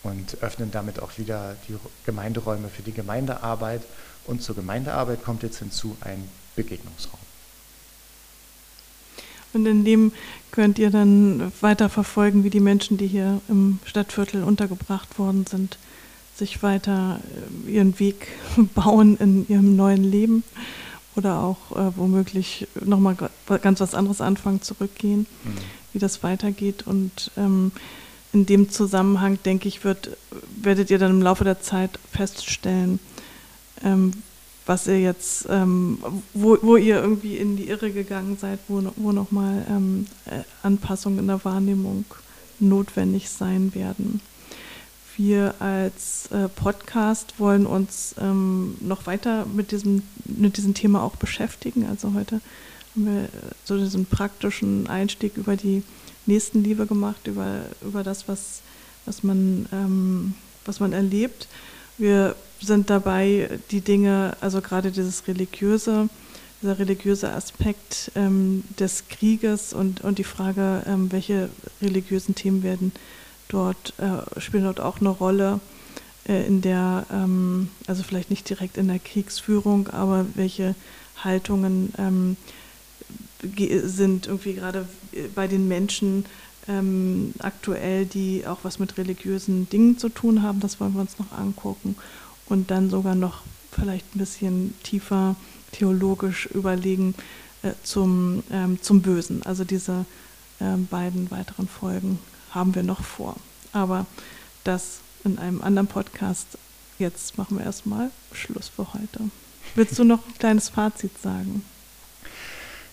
und 0.02 0.42
öffnen 0.42 0.70
damit 0.70 1.00
auch 1.00 1.18
wieder 1.18 1.56
die 1.68 1.76
Gemeinderäume 2.04 2.68
für 2.68 2.82
die 2.82 2.92
Gemeindearbeit. 2.92 3.82
Und 4.26 4.42
zur 4.42 4.54
Gemeindearbeit 4.54 5.24
kommt 5.24 5.42
jetzt 5.42 5.58
hinzu 5.58 5.96
ein 6.00 6.28
Begegnungsraum. 6.54 7.27
Und 9.52 9.66
in 9.66 9.84
dem 9.84 10.12
könnt 10.50 10.78
ihr 10.78 10.90
dann 10.90 11.52
weiter 11.60 11.88
verfolgen, 11.88 12.44
wie 12.44 12.50
die 12.50 12.60
Menschen, 12.60 12.98
die 12.98 13.06
hier 13.06 13.40
im 13.48 13.78
Stadtviertel 13.84 14.42
untergebracht 14.42 15.18
worden 15.18 15.46
sind, 15.46 15.78
sich 16.34 16.62
weiter 16.62 17.20
äh, 17.66 17.70
ihren 17.70 17.98
Weg 17.98 18.28
bauen 18.74 19.16
in 19.16 19.48
ihrem 19.48 19.76
neuen 19.76 20.04
Leben 20.04 20.44
oder 21.16 21.40
auch 21.40 21.76
äh, 21.76 21.90
womöglich 21.96 22.68
nochmal 22.84 23.16
ganz 23.60 23.80
was 23.80 23.94
anderes 23.94 24.20
anfangen, 24.20 24.62
zurückgehen, 24.62 25.26
mhm. 25.44 25.58
wie 25.92 25.98
das 25.98 26.22
weitergeht. 26.22 26.86
Und 26.86 27.32
ähm, 27.36 27.72
in 28.32 28.46
dem 28.46 28.70
Zusammenhang, 28.70 29.38
denke 29.44 29.68
ich, 29.68 29.84
wird, 29.84 30.16
werdet 30.62 30.90
ihr 30.90 30.98
dann 30.98 31.10
im 31.10 31.22
Laufe 31.22 31.44
der 31.44 31.60
Zeit 31.60 31.98
feststellen, 32.12 33.00
ähm, 33.82 34.12
was 34.68 34.86
ihr 34.86 35.00
jetzt, 35.00 35.46
ähm, 35.48 35.98
wo, 36.34 36.58
wo 36.60 36.76
ihr 36.76 37.00
irgendwie 37.00 37.38
in 37.38 37.56
die 37.56 37.68
Irre 37.68 37.90
gegangen 37.90 38.36
seid, 38.38 38.58
wo, 38.68 38.82
wo 38.96 39.12
nochmal 39.12 39.66
ähm, 39.68 40.06
äh, 40.26 40.40
Anpassungen 40.62 41.18
in 41.20 41.26
der 41.26 41.42
Wahrnehmung 41.44 42.04
notwendig 42.60 43.30
sein 43.30 43.74
werden. 43.74 44.20
Wir 45.16 45.54
als 45.58 46.28
äh, 46.32 46.48
Podcast 46.48 47.34
wollen 47.38 47.66
uns 47.66 48.14
ähm, 48.20 48.76
noch 48.80 49.06
weiter 49.06 49.46
mit 49.46 49.72
diesem, 49.72 50.02
mit 50.26 50.58
diesem 50.58 50.74
Thema 50.74 51.02
auch 51.02 51.16
beschäftigen. 51.16 51.86
Also 51.88 52.12
heute 52.12 52.42
haben 52.94 53.06
wir 53.06 53.24
äh, 53.24 53.28
so 53.64 53.78
diesen 53.78 54.04
praktischen 54.04 54.86
Einstieg 54.86 55.38
über 55.38 55.56
die 55.56 55.82
Nächstenliebe 56.26 56.86
gemacht, 56.86 57.26
über, 57.26 57.62
über 57.80 58.04
das, 58.04 58.28
was, 58.28 58.60
was, 59.06 59.22
man, 59.22 59.66
ähm, 59.72 60.34
was 60.66 60.78
man 60.78 60.92
erlebt. 60.92 61.48
Wir 61.96 62.36
sind 62.60 62.90
dabei, 62.90 63.58
die 63.70 63.80
Dinge, 63.80 64.36
also 64.40 64.60
gerade 64.60 64.90
dieses 64.90 65.26
religiöse, 65.28 66.08
dieser 66.60 66.78
religiöse 66.78 67.32
Aspekt 67.32 68.10
ähm, 68.14 68.64
des 68.78 69.04
Krieges 69.08 69.72
und, 69.72 70.00
und 70.02 70.18
die 70.18 70.24
Frage, 70.24 70.82
ähm, 70.86 71.12
welche 71.12 71.50
religiösen 71.80 72.34
Themen 72.34 72.62
werden 72.62 72.92
dort, 73.48 73.94
äh, 73.98 74.40
spielen 74.40 74.64
dort 74.64 74.80
auch 74.80 75.00
eine 75.00 75.10
Rolle 75.10 75.60
äh, 76.26 76.46
in 76.46 76.60
der, 76.60 77.06
ähm, 77.12 77.70
also 77.86 78.02
vielleicht 78.02 78.30
nicht 78.30 78.48
direkt 78.48 78.76
in 78.76 78.88
der 78.88 78.98
Kriegsführung, 78.98 79.88
aber 79.88 80.26
welche 80.34 80.74
Haltungen 81.22 81.92
ähm, 81.96 82.36
sind 83.84 84.26
irgendwie 84.26 84.54
gerade 84.54 84.88
bei 85.36 85.46
den 85.46 85.68
Menschen 85.68 86.24
ähm, 86.66 87.32
aktuell, 87.38 88.04
die 88.04 88.44
auch 88.46 88.58
was 88.62 88.80
mit 88.80 88.98
religiösen 88.98 89.70
Dingen 89.70 89.96
zu 89.96 90.08
tun 90.08 90.42
haben. 90.42 90.58
Das 90.58 90.80
wollen 90.80 90.94
wir 90.94 91.00
uns 91.00 91.18
noch 91.20 91.32
angucken 91.32 91.94
und 92.48 92.70
dann 92.70 92.90
sogar 92.90 93.14
noch 93.14 93.42
vielleicht 93.72 94.14
ein 94.14 94.18
bisschen 94.18 94.74
tiefer 94.82 95.36
theologisch 95.72 96.46
überlegen 96.46 97.14
äh, 97.62 97.72
zum, 97.82 98.42
ähm, 98.50 98.80
zum 98.82 99.02
Bösen. 99.02 99.42
Also 99.44 99.64
diese 99.64 100.04
äh, 100.60 100.76
beiden 100.90 101.30
weiteren 101.30 101.68
Folgen 101.68 102.18
haben 102.50 102.74
wir 102.74 102.82
noch 102.82 103.02
vor. 103.02 103.36
Aber 103.72 104.06
das 104.64 105.00
in 105.24 105.38
einem 105.38 105.62
anderen 105.62 105.88
Podcast. 105.88 106.58
Jetzt 106.98 107.38
machen 107.38 107.58
wir 107.58 107.64
erstmal 107.64 108.10
Schluss 108.32 108.68
für 108.68 108.92
heute. 108.92 109.30
Willst 109.74 109.98
du 109.98 110.04
noch 110.04 110.26
ein 110.26 110.34
kleines 110.38 110.68
Fazit 110.68 111.16
sagen? 111.20 111.64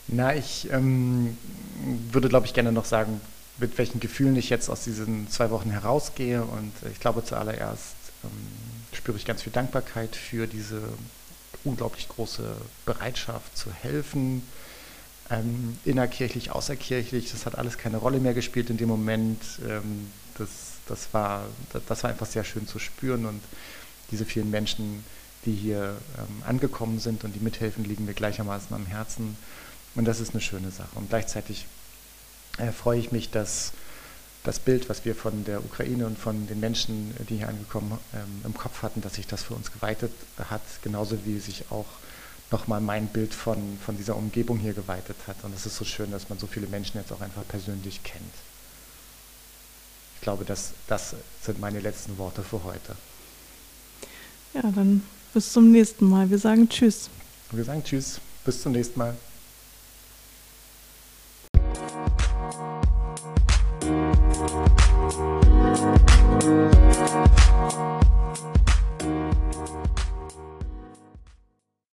Na, 0.08 0.36
ich 0.36 0.70
ähm, 0.72 1.38
würde, 2.12 2.30
glaube 2.30 2.46
ich, 2.46 2.54
gerne 2.54 2.72
noch 2.72 2.86
sagen, 2.86 3.20
mit 3.58 3.78
welchen 3.78 4.00
Gefühlen 4.00 4.36
ich 4.36 4.50
jetzt 4.50 4.70
aus 4.70 4.84
diesen 4.84 5.30
zwei 5.30 5.50
Wochen 5.50 5.72
herausgehe. 5.72 6.44
Und 6.44 6.72
ich 6.92 7.00
glaube, 7.00 7.24
zuallererst 7.24 7.96
ähm, 8.24 8.30
spüre 9.06 9.18
ich 9.20 9.26
ganz 9.26 9.44
viel 9.44 9.54
Dankbarkeit 9.54 10.16
für 10.16 10.48
diese 10.48 10.82
unglaublich 11.64 12.10
große 12.10 12.58
Bereitschaft 12.88 13.56
zu 13.56 13.72
helfen, 13.72 14.42
ähm, 15.30 15.78
innerkirchlich, 15.86 16.50
außerkirchlich. 16.50 17.30
Das 17.30 17.46
hat 17.46 17.56
alles 17.56 17.78
keine 17.78 17.98
Rolle 17.98 18.20
mehr 18.20 18.34
gespielt 18.34 18.72
in 18.72 18.78
dem 18.78 18.90
Moment. 18.90 19.44
Ähm, 19.64 20.12
das, 20.40 20.50
das, 20.88 21.14
war, 21.14 21.46
das 21.88 22.02
war 22.02 22.10
einfach 22.10 22.26
sehr 22.26 22.44
schön 22.44 22.68
zu 22.68 22.80
spüren 22.80 23.28
und 23.28 23.42
diese 24.10 24.26
vielen 24.26 24.50
Menschen, 24.50 25.04
die 25.46 25.54
hier 25.54 25.96
ähm, 26.18 26.42
angekommen 26.48 26.98
sind 26.98 27.24
und 27.24 27.34
die 27.34 27.42
mithelfen, 27.42 27.86
liegen 27.86 28.06
mir 28.06 28.16
gleichermaßen 28.16 28.76
am 28.76 28.88
Herzen. 28.88 29.38
Und 29.94 30.06
das 30.06 30.20
ist 30.20 30.32
eine 30.32 30.42
schöne 30.42 30.72
Sache. 30.72 30.90
Und 30.96 31.10
gleichzeitig 31.10 31.68
äh, 32.58 32.72
freue 32.72 32.98
ich 32.98 33.12
mich, 33.12 33.30
dass 33.30 33.72
das 34.46 34.60
Bild, 34.60 34.90
was 34.90 35.04
wir 35.06 35.16
von 35.16 35.44
der 35.44 35.64
Ukraine 35.64 36.06
und 36.06 36.18
von 36.18 36.48
den 36.48 36.60
Menschen, 36.60 37.14
die 37.30 37.38
hier 37.38 37.50
angekommen 37.50 37.98
ähm, 38.14 38.42
im 38.44 38.54
Kopf 38.54 38.84
hatten, 38.84 39.02
dass 39.02 39.16
sich 39.16 39.28
das 39.28 39.44
für 39.44 39.56
uns 39.56 39.72
geweitet 39.72 40.12
hat, 40.50 40.62
genauso 40.82 41.18
wie 41.26 41.40
sich 41.40 41.66
auch 41.72 41.86
nochmal 42.52 42.80
mein 42.80 43.08
Bild 43.08 43.34
von, 43.34 43.58
von 43.84 43.98
dieser 43.98 44.16
Umgebung 44.16 44.60
hier 44.60 44.74
geweitet 44.74 45.18
hat. 45.28 45.38
Und 45.44 45.54
es 45.56 45.66
ist 45.66 45.76
so 45.76 45.84
schön, 45.86 46.12
dass 46.12 46.30
man 46.30 46.38
so 46.38 46.48
viele 46.48 46.68
Menschen 46.68 46.98
jetzt 46.98 47.12
auch 47.12 47.22
einfach 47.22 47.46
persönlich 47.48 48.04
kennt. 48.04 48.24
Ich 50.16 50.22
glaube, 50.22 50.46
das, 50.46 50.72
das 50.88 51.16
sind 51.42 51.60
meine 51.60 51.80
letzten 51.80 52.18
Worte 52.18 52.44
für 52.44 52.64
heute. 52.64 52.96
Ja, 54.54 54.62
dann 54.62 55.04
bis 55.34 55.52
zum 55.52 55.72
nächsten 55.72 56.08
Mal. 56.08 56.30
Wir 56.30 56.40
sagen 56.40 56.70
Tschüss. 56.70 57.10
Wir 57.52 57.64
sagen 57.64 57.84
Tschüss. 57.84 58.20
Bis 58.46 58.62
zum 58.62 58.72
nächsten 58.72 58.98
Mal. 58.98 59.16